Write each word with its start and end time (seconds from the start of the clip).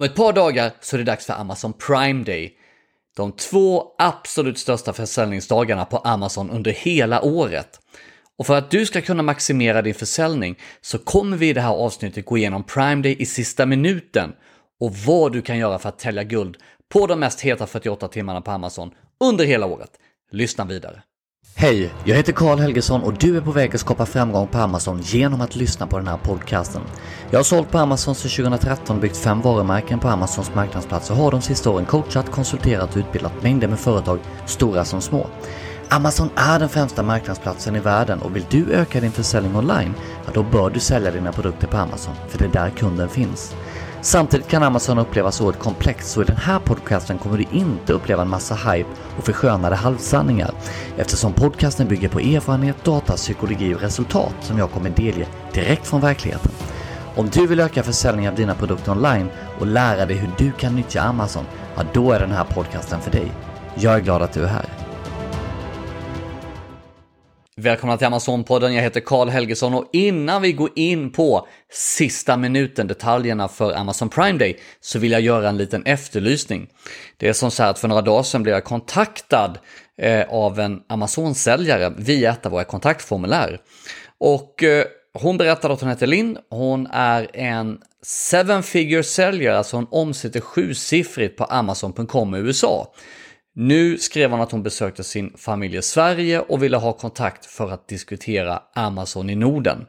Om 0.00 0.06
ett 0.06 0.14
par 0.14 0.32
dagar 0.32 0.72
så 0.80 0.96
är 0.96 0.98
det 0.98 1.04
dags 1.04 1.26
för 1.26 1.32
Amazon 1.32 1.72
Prime 1.72 2.24
Day. 2.24 2.52
De 3.16 3.32
två 3.32 3.94
absolut 3.98 4.58
största 4.58 4.92
försäljningsdagarna 4.92 5.84
på 5.84 5.96
Amazon 5.96 6.50
under 6.50 6.70
hela 6.70 7.22
året. 7.22 7.80
Och 8.38 8.46
för 8.46 8.58
att 8.58 8.70
du 8.70 8.86
ska 8.86 9.00
kunna 9.00 9.22
maximera 9.22 9.82
din 9.82 9.94
försäljning 9.94 10.58
så 10.80 10.98
kommer 10.98 11.36
vi 11.36 11.48
i 11.48 11.52
det 11.52 11.60
här 11.60 11.74
avsnittet 11.74 12.24
gå 12.24 12.38
igenom 12.38 12.64
Prime 12.64 13.02
Day 13.02 13.16
i 13.18 13.26
sista 13.26 13.66
minuten 13.66 14.32
och 14.80 14.94
vad 14.94 15.32
du 15.32 15.42
kan 15.42 15.58
göra 15.58 15.78
för 15.78 15.88
att 15.88 15.98
tälja 15.98 16.24
guld 16.24 16.56
på 16.92 17.06
de 17.06 17.20
mest 17.20 17.40
heta 17.40 17.66
48 17.66 18.08
timmarna 18.08 18.40
på 18.40 18.50
Amazon 18.50 18.90
under 19.24 19.44
hela 19.44 19.66
året. 19.66 19.90
Lyssna 20.30 20.64
vidare. 20.64 21.02
Hej, 21.54 21.90
jag 22.04 22.16
heter 22.16 22.32
Karl 22.32 22.58
Helgesson 22.58 23.02
och 23.02 23.14
du 23.14 23.36
är 23.36 23.40
på 23.40 23.50
väg 23.50 23.74
att 23.74 23.80
skapa 23.80 24.06
framgång 24.06 24.46
på 24.46 24.58
Amazon 24.58 25.00
genom 25.02 25.40
att 25.40 25.56
lyssna 25.56 25.86
på 25.86 25.98
den 25.98 26.08
här 26.08 26.16
podcasten. 26.16 26.82
Jag 27.30 27.38
har 27.38 27.44
sålt 27.44 27.70
på 27.70 27.78
Amazon 27.78 28.14
sedan 28.14 28.44
2013 28.44 28.96
och 28.96 29.02
byggt 29.02 29.16
fem 29.16 29.40
varumärken 29.40 29.98
på 29.98 30.08
Amazons 30.08 30.54
marknadsplats 30.54 31.10
och 31.10 31.16
har 31.16 31.30
de 31.30 31.42
sista 31.42 31.70
åren 31.70 31.86
coachat, 31.86 32.30
konsulterat 32.30 32.90
och 32.90 32.96
utbildat 32.96 33.42
mängder 33.42 33.68
med 33.68 33.78
företag, 33.78 34.18
stora 34.46 34.84
som 34.84 35.00
små. 35.00 35.26
Amazon 35.88 36.30
är 36.34 36.58
den 36.58 36.68
främsta 36.68 37.02
marknadsplatsen 37.02 37.76
i 37.76 37.80
världen 37.80 38.22
och 38.22 38.36
vill 38.36 38.46
du 38.50 38.72
öka 38.72 39.00
din 39.00 39.12
försäljning 39.12 39.56
online, 39.56 39.94
ja 40.26 40.30
då 40.34 40.42
bör 40.42 40.70
du 40.70 40.80
sälja 40.80 41.10
dina 41.10 41.32
produkter 41.32 41.66
på 41.66 41.76
Amazon, 41.76 42.14
för 42.28 42.38
det 42.38 42.44
är 42.44 42.48
där 42.48 42.70
kunden 42.70 43.08
finns. 43.08 43.54
Samtidigt 44.02 44.48
kan 44.48 44.62
Amazon 44.62 44.98
upplevas 44.98 45.40
oerhört 45.40 45.58
komplext 45.58 46.10
så 46.10 46.22
i 46.22 46.24
den 46.24 46.36
här 46.36 46.58
podcasten 46.58 47.18
kommer 47.18 47.38
du 47.38 47.44
inte 47.52 47.92
uppleva 47.92 48.22
en 48.22 48.28
massa 48.28 48.54
hype 48.54 48.88
och 49.18 49.24
förskönade 49.24 49.76
halvsanningar 49.76 50.50
eftersom 50.96 51.32
podcasten 51.32 51.88
bygger 51.88 52.08
på 52.08 52.20
erfarenhet, 52.20 52.84
data, 52.84 53.12
psykologi 53.16 53.74
och 53.74 53.80
resultat 53.80 54.34
som 54.40 54.58
jag 54.58 54.70
kommer 54.70 54.90
delge 54.90 55.26
direkt 55.52 55.86
från 55.86 56.00
verkligheten. 56.00 56.52
Om 57.16 57.28
du 57.28 57.46
vill 57.46 57.60
öka 57.60 57.82
försäljningen 57.82 58.32
av 58.32 58.36
dina 58.36 58.54
produkter 58.54 58.92
online 58.92 59.28
och 59.60 59.66
lära 59.66 60.06
dig 60.06 60.16
hur 60.16 60.30
du 60.38 60.52
kan 60.52 60.76
nyttja 60.76 61.02
Amazon, 61.02 61.44
ja 61.76 61.82
då 61.92 62.12
är 62.12 62.20
den 62.20 62.32
här 62.32 62.44
podcasten 62.44 63.00
för 63.00 63.10
dig. 63.10 63.32
Jag 63.74 63.94
är 63.94 64.00
glad 64.00 64.22
att 64.22 64.32
du 64.32 64.42
är 64.42 64.48
här. 64.48 64.79
Välkomna 67.60 67.96
till 67.96 68.06
Amazon-podden, 68.06 68.74
jag 68.74 68.82
heter 68.82 69.00
Karl 69.00 69.28
Helgesson 69.28 69.74
och 69.74 69.90
innan 69.92 70.42
vi 70.42 70.52
går 70.52 70.70
in 70.76 71.12
på 71.12 71.46
sista 71.72 72.36
minuten, 72.36 72.86
detaljerna 72.86 73.48
för 73.48 73.72
Amazon 73.72 74.08
Prime 74.08 74.38
Day, 74.38 74.58
så 74.80 74.98
vill 74.98 75.12
jag 75.12 75.20
göra 75.20 75.48
en 75.48 75.56
liten 75.56 75.86
efterlysning. 75.86 76.68
Det 77.16 77.28
är 77.28 77.32
som 77.32 77.50
så 77.50 77.62
här 77.62 77.70
att 77.70 77.78
för 77.78 77.88
några 77.88 78.02
dagar 78.02 78.22
sedan 78.22 78.42
blev 78.42 78.54
jag 78.54 78.64
kontaktad 78.64 79.58
eh, 79.98 80.28
av 80.28 80.60
en 80.60 80.80
Amazon-säljare 80.88 81.94
via 81.96 82.30
ett 82.30 82.46
av 82.46 82.52
våra 82.52 82.64
kontaktformulär. 82.64 83.58
Och 84.18 84.62
eh, 84.62 84.84
hon 85.14 85.36
berättade 85.36 85.74
att 85.74 85.80
hon 85.80 85.90
heter 85.90 86.06
Linn, 86.06 86.38
hon 86.50 86.86
är 86.92 87.36
en 87.36 87.78
seven 88.02 88.62
figure 88.62 89.02
säljare, 89.02 89.58
alltså 89.58 89.76
hon 89.76 89.86
omsätter 89.90 90.40
sjusiffrigt 90.40 91.36
på 91.36 91.44
Amazon.com 91.44 92.34
i 92.34 92.38
USA. 92.38 92.92
Nu 93.54 93.98
skrev 93.98 94.30
hon 94.30 94.40
att 94.40 94.52
hon 94.52 94.62
besökte 94.62 95.04
sin 95.04 95.32
familj 95.36 95.76
i 95.76 95.82
Sverige 95.82 96.40
och 96.40 96.62
ville 96.62 96.76
ha 96.76 96.92
kontakt 96.92 97.46
för 97.46 97.70
att 97.70 97.88
diskutera 97.88 98.62
Amazon 98.74 99.30
i 99.30 99.34
Norden. 99.34 99.86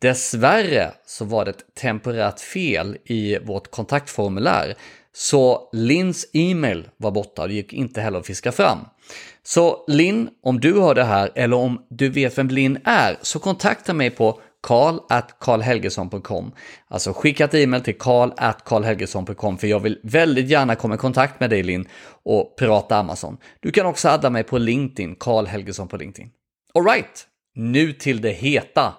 Dessvärre 0.00 0.92
så 1.06 1.24
var 1.24 1.44
det 1.44 1.50
ett 1.50 1.74
temporärt 1.74 2.40
fel 2.40 2.96
i 3.04 3.38
vårt 3.38 3.70
kontaktformulär 3.70 4.74
så 5.12 5.68
Lins 5.72 6.26
e-mail 6.32 6.88
var 6.96 7.10
borta 7.10 7.42
och 7.42 7.48
det 7.48 7.54
gick 7.54 7.72
inte 7.72 8.00
heller 8.00 8.18
att 8.18 8.26
fiska 8.26 8.52
fram. 8.52 8.78
Så 9.42 9.84
Linn, 9.88 10.28
om 10.42 10.60
du 10.60 10.80
hör 10.80 10.94
det 10.94 11.04
här 11.04 11.30
eller 11.34 11.56
om 11.56 11.86
du 11.88 12.08
vet 12.08 12.38
vem 12.38 12.48
Linn 12.48 12.78
är 12.84 13.18
så 13.22 13.38
kontakta 13.38 13.94
mig 13.94 14.10
på 14.10 14.40
karl 14.66 14.98
at 15.08 15.38
karlhelgesson.com. 15.40 16.52
Alltså 16.88 17.12
skicka 17.12 17.44
ett 17.44 17.54
e-mail 17.54 17.82
till 17.82 17.98
karl 17.98 18.30
at 18.36 18.64
karlhelgesson.com 18.64 19.58
för 19.58 19.66
jag 19.66 19.80
vill 19.80 19.98
väldigt 20.02 20.48
gärna 20.48 20.74
komma 20.74 20.94
i 20.94 20.98
kontakt 20.98 21.40
med 21.40 21.50
dig 21.50 21.62
Linn 21.62 21.88
och 22.24 22.56
prata 22.58 22.96
Amazon. 22.96 23.36
Du 23.60 23.70
kan 23.70 23.86
också 23.86 24.08
adda 24.08 24.30
mig 24.30 24.42
på 24.42 24.58
LinkedIn, 24.58 25.16
Karl 25.20 25.46
Helgesson 25.46 25.88
på 25.88 25.96
LinkedIn. 25.96 26.30
Alright, 26.74 27.26
nu 27.54 27.92
till 27.92 28.20
det 28.20 28.30
heta. 28.30 28.94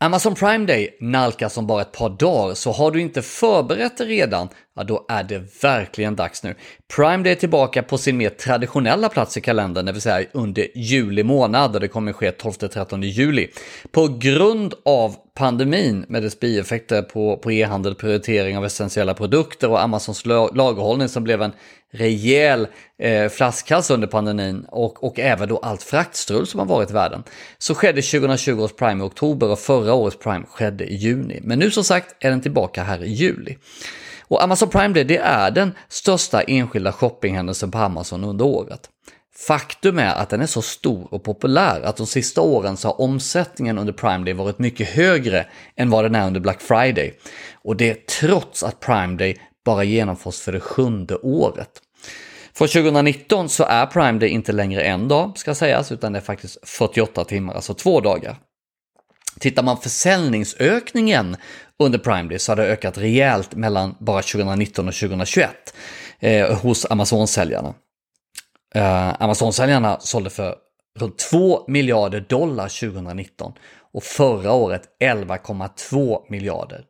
Amazon 0.00 0.34
Prime 0.34 0.66
Day 0.66 0.96
nalkas 1.00 1.56
om 1.56 1.66
bara 1.66 1.82
ett 1.82 1.92
par 1.92 2.10
dagar, 2.10 2.54
så 2.54 2.72
har 2.72 2.90
du 2.90 3.00
inte 3.00 3.22
förberett 3.22 3.98
dig 3.98 4.06
redan, 4.06 4.48
ja 4.76 4.84
då 4.84 5.04
är 5.08 5.22
det 5.22 5.62
verkligen 5.62 6.16
dags 6.16 6.42
nu. 6.42 6.54
Prime 6.96 7.22
Day 7.22 7.32
är 7.32 7.36
tillbaka 7.36 7.82
på 7.82 7.98
sin 7.98 8.16
mer 8.16 8.30
traditionella 8.30 9.08
plats 9.08 9.36
i 9.36 9.40
kalendern, 9.40 9.86
det 9.86 9.92
vill 9.92 10.02
säga 10.02 10.28
under 10.32 10.68
juli 10.74 11.22
månad, 11.22 11.74
och 11.74 11.80
det 11.80 11.88
kommer 11.88 12.12
ske 12.12 12.30
12-13 12.30 13.04
juli. 13.04 13.48
På 13.90 14.08
grund 14.08 14.74
av 14.84 15.16
pandemin 15.34 16.04
med 16.08 16.22
dess 16.22 16.40
bieffekter 16.40 17.02
på, 17.02 17.36
på 17.36 17.52
e-handel, 17.52 17.94
prioritering 17.94 18.58
av 18.58 18.64
essentiella 18.64 19.14
produkter 19.14 19.70
och 19.70 19.82
Amazons 19.82 20.26
lagerhållning 20.26 21.08
som 21.08 21.24
blev 21.24 21.42
en 21.42 21.52
rejäl 21.92 22.68
eh, 22.98 23.28
flaskhals 23.28 23.90
under 23.90 24.06
pandemin 24.06 24.66
och, 24.68 25.04
och 25.04 25.18
även 25.18 25.48
då 25.48 25.58
allt 25.58 25.82
fraktstrul 25.82 26.46
som 26.46 26.60
har 26.60 26.66
varit 26.66 26.90
i 26.90 26.92
världen. 26.92 27.22
Så 27.58 27.74
skedde 27.74 28.02
2020 28.02 28.60
års 28.60 28.72
Prime 28.72 29.04
i 29.04 29.06
oktober 29.06 29.48
och 29.48 29.58
förra 29.58 29.94
årets 29.94 30.18
Prime 30.18 30.46
skedde 30.48 30.84
i 30.84 30.94
juni. 30.94 31.40
Men 31.42 31.58
nu 31.58 31.70
som 31.70 31.84
sagt 31.84 32.16
är 32.20 32.30
den 32.30 32.40
tillbaka 32.40 32.82
här 32.82 33.04
i 33.04 33.12
juli. 33.12 33.56
Och 34.28 34.42
Amazon 34.42 34.68
Prime 34.68 34.94
Day 34.94 35.04
det 35.04 35.16
är 35.16 35.50
den 35.50 35.74
största 35.88 36.42
enskilda 36.42 36.92
shoppinghändelsen 36.92 37.70
på 37.70 37.78
Amazon 37.78 38.24
under 38.24 38.44
året. 38.44 38.88
Faktum 39.36 39.98
är 39.98 40.14
att 40.14 40.30
den 40.30 40.40
är 40.40 40.46
så 40.46 40.62
stor 40.62 41.14
och 41.14 41.24
populär 41.24 41.80
att 41.80 41.96
de 41.96 42.06
sista 42.06 42.40
åren 42.40 42.76
så 42.76 42.88
har 42.88 43.00
omsättningen 43.00 43.78
under 43.78 43.92
Prime 43.92 44.24
Day 44.24 44.34
varit 44.34 44.58
mycket 44.58 44.88
högre 44.88 45.46
än 45.76 45.90
vad 45.90 46.04
den 46.04 46.14
är 46.14 46.26
under 46.26 46.40
Black 46.40 46.60
Friday. 46.60 47.14
Och 47.54 47.76
det 47.76 48.06
trots 48.06 48.62
att 48.62 48.80
Prime 48.80 49.16
Day 49.16 49.38
bara 49.64 49.84
genomförs 49.84 50.40
för 50.40 50.52
det 50.52 50.60
sjunde 50.60 51.16
året. 51.16 51.70
Från 52.54 52.68
2019 52.68 53.48
så 53.48 53.64
är 53.64 53.86
Prime 53.86 54.18
Day 54.18 54.28
inte 54.28 54.52
längre 54.52 54.82
en 54.82 55.08
dag 55.08 55.38
ska 55.38 55.54
sägas, 55.54 55.92
utan 55.92 56.12
det 56.12 56.18
är 56.18 56.22
faktiskt 56.22 56.68
48 56.68 57.24
timmar, 57.24 57.54
alltså 57.54 57.74
två 57.74 58.00
dagar. 58.00 58.36
Tittar 59.40 59.62
man 59.62 59.80
försäljningsökningen 59.80 61.36
under 61.78 61.98
Prime 61.98 62.28
Day 62.28 62.38
så 62.38 62.52
har 62.52 62.56
det 62.56 62.66
ökat 62.66 62.98
rejält 62.98 63.54
mellan 63.54 63.94
bara 63.98 64.22
2019 64.22 64.88
och 64.88 64.94
2021 64.94 65.50
eh, 66.20 66.58
hos 66.58 66.86
Amazon-säljarna. 66.90 67.74
Eh, 68.74 69.22
Amazon-säljarna 69.22 70.00
sålde 70.00 70.30
för 70.30 70.54
runt 70.98 71.18
2 71.18 71.64
miljarder 71.68 72.20
dollar 72.20 72.68
2019 72.68 73.52
och 73.92 74.02
förra 74.02 74.52
året 74.52 74.82
11,2 75.04 76.20
miljarder. 76.30 76.84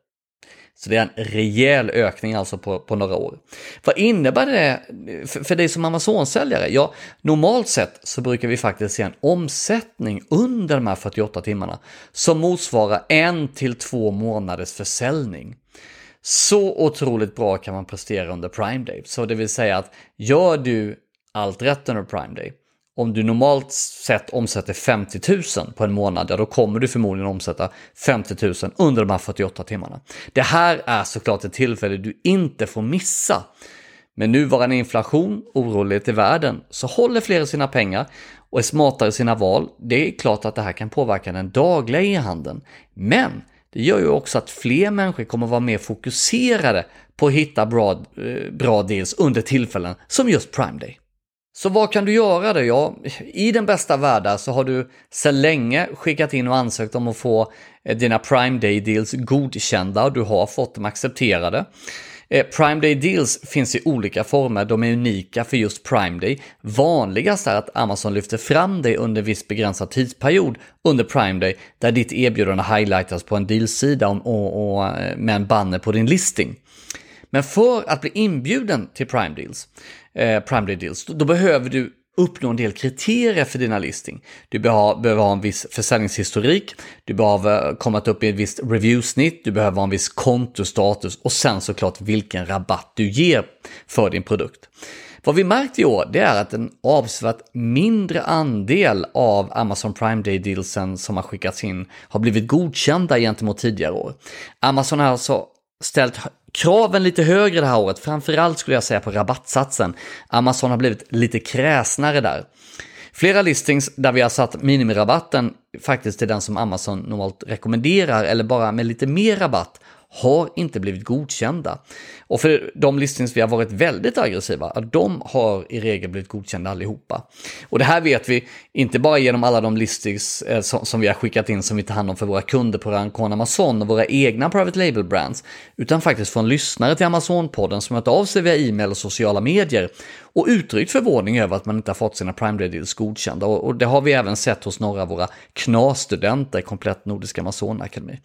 Så 0.79 0.91
det 0.91 0.97
är 0.97 1.03
en 1.03 1.25
rejäl 1.25 1.91
ökning 1.91 2.35
alltså 2.35 2.59
på, 2.59 2.79
på 2.79 2.97
några 2.97 3.17
år. 3.17 3.39
Vad 3.85 3.99
innebär 3.99 4.47
det 4.47 4.81
för, 5.27 5.45
för 5.45 5.57
dig 5.57 5.69
som 5.69 5.85
Amazon-säljare? 5.85 6.69
Ja, 6.69 6.95
normalt 7.23 7.69
sett 7.69 8.01
så 8.03 8.21
brukar 8.21 8.49
vi 8.49 8.57
faktiskt 8.57 8.95
se 8.95 9.03
en 9.03 9.15
omsättning 9.21 10.23
under 10.31 10.75
de 10.75 10.87
här 10.87 10.95
48 10.95 11.41
timmarna 11.41 11.79
som 12.13 12.39
motsvarar 12.39 13.05
en 13.09 13.49
till 13.49 13.75
två 13.75 14.11
månaders 14.11 14.73
försäljning. 14.73 15.57
Så 16.23 16.85
otroligt 16.87 17.37
bra 17.37 17.57
kan 17.57 17.75
man 17.75 17.85
prestera 17.85 18.33
under 18.33 18.49
Prime 18.49 18.85
Day. 18.85 19.03
Så 19.05 19.27
det 19.27 19.35
vill 19.35 19.49
säga 19.49 19.77
att 19.79 19.95
gör 20.17 20.57
du 20.57 20.97
allt 21.33 21.63
rätt 21.63 21.89
under 21.89 22.03
Prime 22.03 22.35
Day 22.35 22.53
om 22.97 23.13
du 23.13 23.23
normalt 23.23 23.73
sett 23.73 24.31
omsätter 24.31 24.73
50 24.73 25.21
000 25.59 25.73
på 25.73 25.85
en 25.85 25.93
månad, 25.93 26.27
ja 26.31 26.37
då 26.37 26.47
kommer 26.47 26.81
du 26.81 26.89
förmodligen 26.89 27.31
omsätta 27.31 27.71
50 28.07 28.47
000 28.47 28.55
under 28.77 29.03
de 29.03 29.11
här 29.11 29.19
48 29.19 29.63
timmarna. 29.63 30.01
Det 30.33 30.43
här 30.43 30.83
är 30.87 31.05
såklart 31.05 31.45
ett 31.45 31.53
tillfälle 31.53 31.97
du 31.97 32.21
inte 32.25 32.67
får 32.67 32.83
missa. 32.83 33.45
Med 34.15 34.31
nuvarande 34.31 34.77
inflation, 34.77 35.43
orolighet 35.55 36.09
i 36.09 36.13
världen, 36.13 36.61
så 36.71 36.87
håller 36.87 37.21
fler 37.21 37.45
sina 37.45 37.69
pengar 37.69 38.07
och 38.51 38.59
är 38.59 38.63
smartare 38.63 39.09
i 39.09 39.13
sina 39.13 39.35
val. 39.35 39.69
Det 39.79 40.09
är 40.09 40.19
klart 40.19 40.45
att 40.45 40.55
det 40.55 40.63
här 40.63 40.73
kan 40.73 40.91
påverka 40.91 41.33
den 41.33 41.51
dagliga 41.51 42.03
e-handeln. 42.03 42.61
Men 42.95 43.43
det 43.73 43.83
gör 43.83 43.99
ju 43.99 44.09
också 44.09 44.39
att 44.39 44.51
fler 44.51 44.91
människor 44.91 45.25
kommer 45.25 45.47
vara 45.47 45.61
mer 45.61 45.79
fokuserade 45.79 46.87
på 47.17 47.27
att 47.27 47.33
hitta 47.33 47.67
bra, 47.67 47.93
eh, 47.93 48.53
bra 48.53 48.83
deals 48.83 49.13
under 49.13 49.41
tillfällen 49.41 49.95
som 50.09 50.29
just 50.29 50.53
Prime 50.53 50.79
Day. 50.79 50.99
Så 51.59 51.69
vad 51.69 51.93
kan 51.93 52.05
du 52.05 52.13
göra 52.13 52.53
då? 52.53 52.61
Ja, 52.61 52.97
i 53.35 53.53
den 53.53 53.67
bästa 53.67 53.97
världen 53.97 54.39
så 54.39 54.53
har 54.53 54.65
du 54.65 54.91
sedan 55.11 55.41
länge 55.41 55.89
skickat 55.95 56.35
in 56.35 56.49
och 56.49 56.57
ansökt 56.57 56.95
om 56.95 57.09
att 57.09 57.17
få 57.17 57.53
eh, 57.85 57.97
dina 57.97 58.19
Prime 58.19 58.59
Day 58.59 58.81
Deals 58.81 59.13
godkända 59.13 60.05
och 60.05 60.13
du 60.13 60.23
har 60.23 60.47
fått 60.47 60.75
dem 60.75 60.85
accepterade. 60.85 61.65
Eh, 62.29 62.47
Prime 62.47 62.81
Day 62.81 62.95
Deals 62.95 63.41
finns 63.51 63.75
i 63.75 63.81
olika 63.85 64.25
former, 64.25 64.65
de 64.65 64.85
är 64.85 64.93
unika 64.93 65.45
för 65.45 65.57
just 65.57 65.83
Prime 65.83 66.21
Day. 66.21 66.41
Vanligast 66.61 67.47
är 67.47 67.57
att 67.57 67.77
Amazon 67.77 68.15
lyfter 68.15 68.37
fram 68.37 68.83
dig 68.83 68.97
under 68.97 69.23
en 69.23 69.27
viss 69.27 69.49
begränsad 69.49 69.91
tidsperiod 69.91 70.59
under 70.85 71.05
Prime 71.05 71.41
Day, 71.41 71.57
där 71.79 71.93
ditt 71.93 72.13
erbjudande 72.13 72.65
highlightas 72.65 73.23
på 73.23 73.37
en 73.37 73.47
dealsida 73.47 74.09
och, 74.09 74.27
och, 74.27 74.79
och 74.79 74.93
med 75.17 75.37
en 75.37 75.47
banner 75.47 75.79
på 75.79 75.93
din 75.93 76.07
listing. 76.07 76.57
Men 77.31 77.43
för 77.43 77.91
att 77.91 78.01
bli 78.01 78.11
inbjuden 78.15 78.89
till 78.95 79.07
Prime 79.07 79.35
Deals, 79.35 79.69
eh, 80.15 80.41
Prime 80.41 80.67
Day 80.67 80.77
Deals, 80.77 81.05
då, 81.05 81.13
då 81.13 81.25
behöver 81.25 81.71
du 81.71 81.93
uppnå 82.17 82.51
en 82.51 82.57
del 82.57 82.73
kriterier 82.73 83.45
för 83.45 83.59
dina 83.59 83.79
listing. 83.79 84.25
Du 84.49 84.59
behöver 84.59 85.17
ha 85.17 85.33
en 85.33 85.41
viss 85.41 85.67
försäljningshistorik, 85.71 86.75
du 87.05 87.15
behöver 87.15 87.75
komma 87.75 88.01
upp 88.01 88.23
i 88.23 88.29
ett 88.29 88.35
visst 88.35 88.61
reviewsnitt, 88.63 89.45
du 89.45 89.51
behöver 89.51 89.77
ha 89.77 89.85
en 89.85 89.91
viss 89.91 90.09
kontostatus 90.09 91.19
och 91.23 91.33
sen 91.33 91.61
såklart 91.61 92.01
vilken 92.01 92.47
rabatt 92.47 92.93
du 92.97 93.11
ger 93.11 93.45
för 93.87 94.11
din 94.11 94.23
produkt. 94.23 94.69
Vad 95.25 95.35
vi 95.35 95.45
märkt 95.45 95.79
i 95.79 95.85
år 95.85 96.09
det 96.13 96.21
är 96.21 96.41
att 96.43 96.53
en 96.53 96.71
avsevärt 96.83 97.41
mindre 97.53 98.23
andel 98.23 99.07
av 99.15 99.53
Amazon 99.53 99.95
Prime 99.95 100.23
Day-dealsen 100.23 100.99
som 100.99 101.17
har 101.17 101.23
skickats 101.23 101.65
in 101.65 101.87
har 101.93 102.21
blivit 102.21 102.47
godkända 102.47 103.19
gentemot 103.19 103.59
tidigare 103.59 103.93
år. 103.93 104.15
Amazon 104.61 105.01
har 105.01 105.07
alltså 105.07 105.47
ställt 105.81 106.19
kraven 106.57 107.03
lite 107.03 107.23
högre 107.23 107.61
det 107.61 107.67
här 107.67 107.79
året, 107.79 107.99
framförallt 107.99 108.59
skulle 108.59 108.77
jag 108.77 108.85
säga 108.85 109.01
på 109.01 109.11
rabattsatsen. 109.11 109.95
Amazon 110.29 110.71
har 110.71 110.79
blivit 110.79 111.05
lite 111.09 111.39
kräsnare 111.39 112.21
där. 112.21 112.45
Flera 113.13 113.43
listings 113.43 113.91
där 113.97 114.13
vi 114.13 114.21
har 114.21 114.29
satt 114.29 114.63
minimirabatten 114.63 115.55
faktiskt 115.83 116.19
till 116.19 116.29
den 116.29 116.41
som 116.41 116.57
Amazon 116.57 116.99
normalt 116.99 117.45
rekommenderar 117.47 118.25
eller 118.25 118.45
bara 118.45 118.73
med 118.73 118.87
lite 118.87 119.07
mer 119.07 119.37
rabatt 119.37 119.81
har 120.23 120.49
inte 120.57 120.81
blivit 120.81 121.05
godkända. 121.05 121.79
Och 122.29 122.41
för 122.41 122.71
de 122.75 122.99
listings 122.99 123.37
vi 123.37 123.41
har 123.41 123.49
varit 123.49 123.73
väldigt 123.73 124.19
aggressiva, 124.19 124.81
de 124.93 125.23
har 125.25 125.73
i 125.73 125.81
regel 125.81 126.11
blivit 126.11 126.29
godkända 126.29 126.71
allihopa. 126.71 127.27
Och 127.69 127.79
det 127.79 127.85
här 127.85 128.01
vet 128.01 128.29
vi 128.29 128.45
inte 128.73 128.99
bara 128.99 129.19
genom 129.19 129.45
alla 129.45 129.61
de 129.61 129.77
listings 129.77 130.43
eh, 130.43 130.61
som, 130.61 131.01
vi 131.01 131.07
har 131.07 131.15
skickat 131.15 131.49
in 131.49 131.63
som 131.63 131.77
vi 131.77 131.83
tar 131.83 131.95
hand 131.95 132.11
om 132.11 132.17
för 132.17 132.27
våra 132.27 132.43
kunder 132.43 132.79
på 132.79 132.91
Rancon 132.91 133.33
Amazon 133.33 133.83
och 133.83 133.89
våra 133.89 134.07
egna 134.07 134.51
private 134.51 134.79
label 134.79 135.05
brands, 135.05 135.45
utan 135.77 136.01
faktiskt 136.01 136.33
från 136.33 136.49
lyssnare 136.49 136.95
till 136.95 137.07
Amazon-podden 137.07 137.81
som 137.81 137.97
hört 137.97 138.09
av 138.09 138.25
sig 138.25 138.43
via 138.43 138.57
e-mail 138.57 138.91
och 138.91 138.97
sociala 138.97 139.41
medier 139.41 139.89
och 140.37 140.47
uttryckt 140.49 140.93
förvåning 140.93 141.39
över 141.39 141.57
att 141.57 141.67
man 141.67 141.77
inte 141.77 141.91
har 141.91 141.95
fått 141.95 142.17
sina 142.17 142.33
Prime 142.33 142.59
Day 142.59 142.69
Deals 142.69 142.95
godkända. 142.95 143.47
Och, 143.47 143.75
det 143.75 143.87
har 143.87 144.01
vi 144.01 144.13
även 144.13 144.37
sett 144.37 144.65
hos 144.65 144.81
några 144.81 145.03
av 145.03 145.09
våra 145.09 145.29
KNAS-studenter, 145.53 146.61
komplett 146.61 147.07
Nordiska 147.07 147.41
Amazon 147.41 147.83
Akademi. 147.83 148.19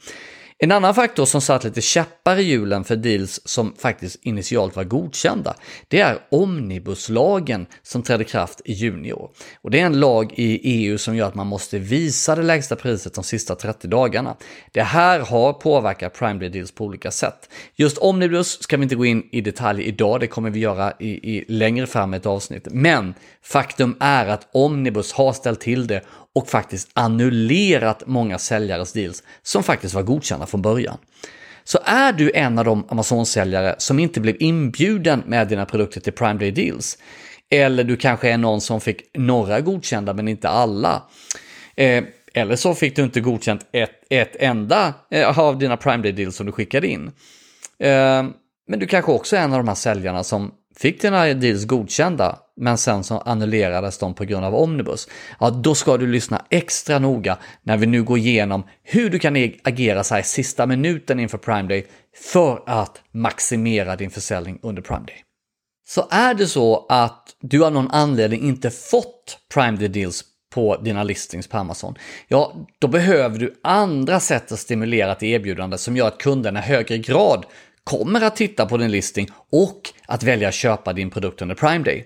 En 0.64 0.72
annan 0.72 0.96
faktor 0.96 1.26
som 1.26 1.42
satt 1.42 1.64
lite 1.64 1.82
käppar 1.82 2.38
i 2.38 2.44
hjulen 2.44 2.84
för 2.84 2.96
deals 2.96 3.42
som 3.46 3.74
faktiskt 3.78 4.20
initialt 4.22 4.76
var 4.76 4.84
godkända, 4.84 5.56
det 5.88 6.00
är 6.00 6.20
omnibuslagen 6.32 7.66
som 7.84 8.04
trädde 8.04 8.24
kraft 8.24 8.62
i 8.66 8.74
juni 8.74 9.08
i 9.08 9.14
år. 9.14 9.32
Och 9.62 9.72
det 9.72 9.80
är 9.80 9.86
en 9.86 10.00
lag 10.00 10.34
i 10.36 10.60
EU 10.64 10.98
som 10.98 11.16
gör 11.16 11.28
att 11.28 11.36
man 11.36 11.48
måste 11.48 11.80
visa 11.80 12.36
det 12.36 12.44
lägsta 12.44 12.76
priset 12.76 13.14
de 13.14 13.24
sista 13.24 13.56
30 13.56 13.88
dagarna. 13.88 14.36
Det 14.72 14.82
här 14.82 15.20
har 15.20 15.54
påverkat 15.54 16.14
Prime 16.14 16.40
Day 16.40 16.50
Deals 16.50 16.72
på 16.72 16.86
olika 16.86 17.12
sätt. 17.12 17.50
Just 17.76 17.98
omnibus 17.98 18.64
ska 18.64 18.78
vi 18.78 18.84
inte 18.84 18.96
gå 18.96 19.06
in 19.06 19.30
i 19.32 19.42
detalj 19.42 19.84
idag, 19.84 20.20
det 20.20 20.28
kommer 20.28 20.50
vi 20.50 20.60
göra 20.60 20.94
i, 21.00 21.38
i 21.38 21.46
längre 21.48 21.88
fram 21.88 22.14
i 22.14 22.18
ett 22.18 22.26
avsnitt. 22.26 22.68
Men 22.72 23.14
faktum 23.44 23.98
är 24.00 24.28
att 24.28 24.48
omnibus 24.52 25.14
har 25.14 25.34
ställt 25.34 25.60
till 25.60 25.88
det 25.88 26.02
och 26.36 26.50
faktiskt 26.50 26.90
annullerat 26.94 28.04
många 28.06 28.38
säljares 28.38 28.94
deals 28.94 29.24
som 29.44 29.64
faktiskt 29.64 29.94
var 29.94 30.04
godkända 30.04 30.46
från 30.46 30.62
början. 30.62 30.98
Så 31.64 31.80
är 31.86 32.14
du 32.14 32.32
en 32.34 32.60
av 32.60 32.66
de 32.66 32.86
Amazon-säljare 32.90 33.76
som 33.78 34.00
inte 34.00 34.20
blev 34.20 34.36
inbjuden 34.40 35.24
med 35.26 35.48
dina 35.48 35.66
produkter 35.66 36.02
till 36.02 36.14
Prime 36.14 36.40
Day 36.40 36.52
Deals, 36.52 36.98
eller 37.50 37.84
du 37.84 37.98
kanske 37.98 38.30
är 38.30 38.38
någon 38.38 38.62
som 38.62 38.82
fick 38.82 39.18
några 39.18 39.62
godkända 39.62 40.14
men 40.14 40.28
inte 40.28 40.50
alla, 40.50 41.04
eh, 41.76 42.04
eller 42.34 42.56
så 42.56 42.76
fick 42.76 42.96
du 42.96 43.04
inte 43.04 43.22
godkänt 43.22 43.66
ett, 43.72 43.92
ett 44.10 44.36
enda 44.40 44.94
eh, 45.12 45.40
av 45.40 45.58
dina 45.58 45.78
Prime 45.78 46.04
Day 46.04 46.12
Deals 46.12 46.36
som 46.36 46.46
du 46.46 46.52
skickade 46.52 46.88
in. 46.88 47.12
Eh, 47.80 48.24
men 48.68 48.80
du 48.80 48.88
kanske 48.88 49.12
också 49.12 49.36
är 49.36 49.42
en 49.42 49.54
av 49.54 49.60
de 49.60 49.68
här 49.68 49.76
säljarna 49.76 50.24
som 50.24 50.52
fick 50.78 51.02
dina 51.02 51.34
deals 51.34 51.66
godkända, 51.66 52.40
men 52.62 52.78
sen 52.78 53.04
så 53.04 53.18
annullerades 53.18 53.98
de 53.98 54.14
på 54.14 54.26
grund 54.26 54.46
av 54.46 54.56
Omnibus, 54.56 55.08
ja 55.40 55.50
då 55.50 55.76
ska 55.76 55.98
du 55.98 56.08
lyssna 56.08 56.46
extra 56.50 57.00
noga 57.00 57.38
när 57.64 57.78
vi 57.78 57.86
nu 57.86 58.04
går 58.04 58.18
igenom 58.18 58.64
hur 58.84 59.10
du 59.10 59.20
kan 59.20 59.36
agera 59.64 60.04
så 60.04 60.16
här 60.16 60.22
sista 60.22 60.66
minuten 60.66 61.20
inför 61.20 61.38
Prime 61.38 61.68
Day 61.68 61.88
för 62.16 62.64
att 62.66 63.02
maximera 63.12 63.96
din 63.96 64.12
försäljning 64.12 64.60
under 64.62 64.82
Prime 64.82 65.06
Day. 65.06 65.24
Så 65.88 66.08
är 66.12 66.34
det 66.34 66.48
så 66.48 66.86
att 66.90 67.36
du 67.42 67.66
av 67.66 67.74
någon 67.74 67.92
anledning 67.92 68.42
inte 68.42 68.70
fått 68.70 69.38
Prime 69.54 69.78
Day 69.78 69.88
Deals 69.88 70.24
på 70.54 70.78
dina 70.78 71.04
listings 71.04 71.48
på 71.48 71.58
Amazon, 71.58 71.96
ja, 72.28 72.56
då 72.80 72.88
behöver 72.88 73.40
du 73.40 73.60
andra 73.64 74.20
sätt 74.20 74.52
att 74.52 74.60
stimulera 74.60 75.16
till 75.16 75.28
erbjudande 75.28 75.78
som 75.78 75.98
gör 75.98 76.08
att 76.08 76.18
kunderna 76.18 76.60
i 76.60 76.64
högre 76.64 76.98
grad 76.98 77.46
kommer 77.84 78.22
att 78.22 78.36
titta 78.36 78.66
på 78.66 78.78
din 78.78 78.92
listing 78.92 79.28
och 79.52 79.90
att 80.06 80.24
välja 80.24 80.48
att 80.48 80.54
köpa 80.54 80.94
din 80.94 81.10
produkt 81.10 81.42
under 81.42 81.56
Prime 81.56 81.84
Day. 81.84 82.06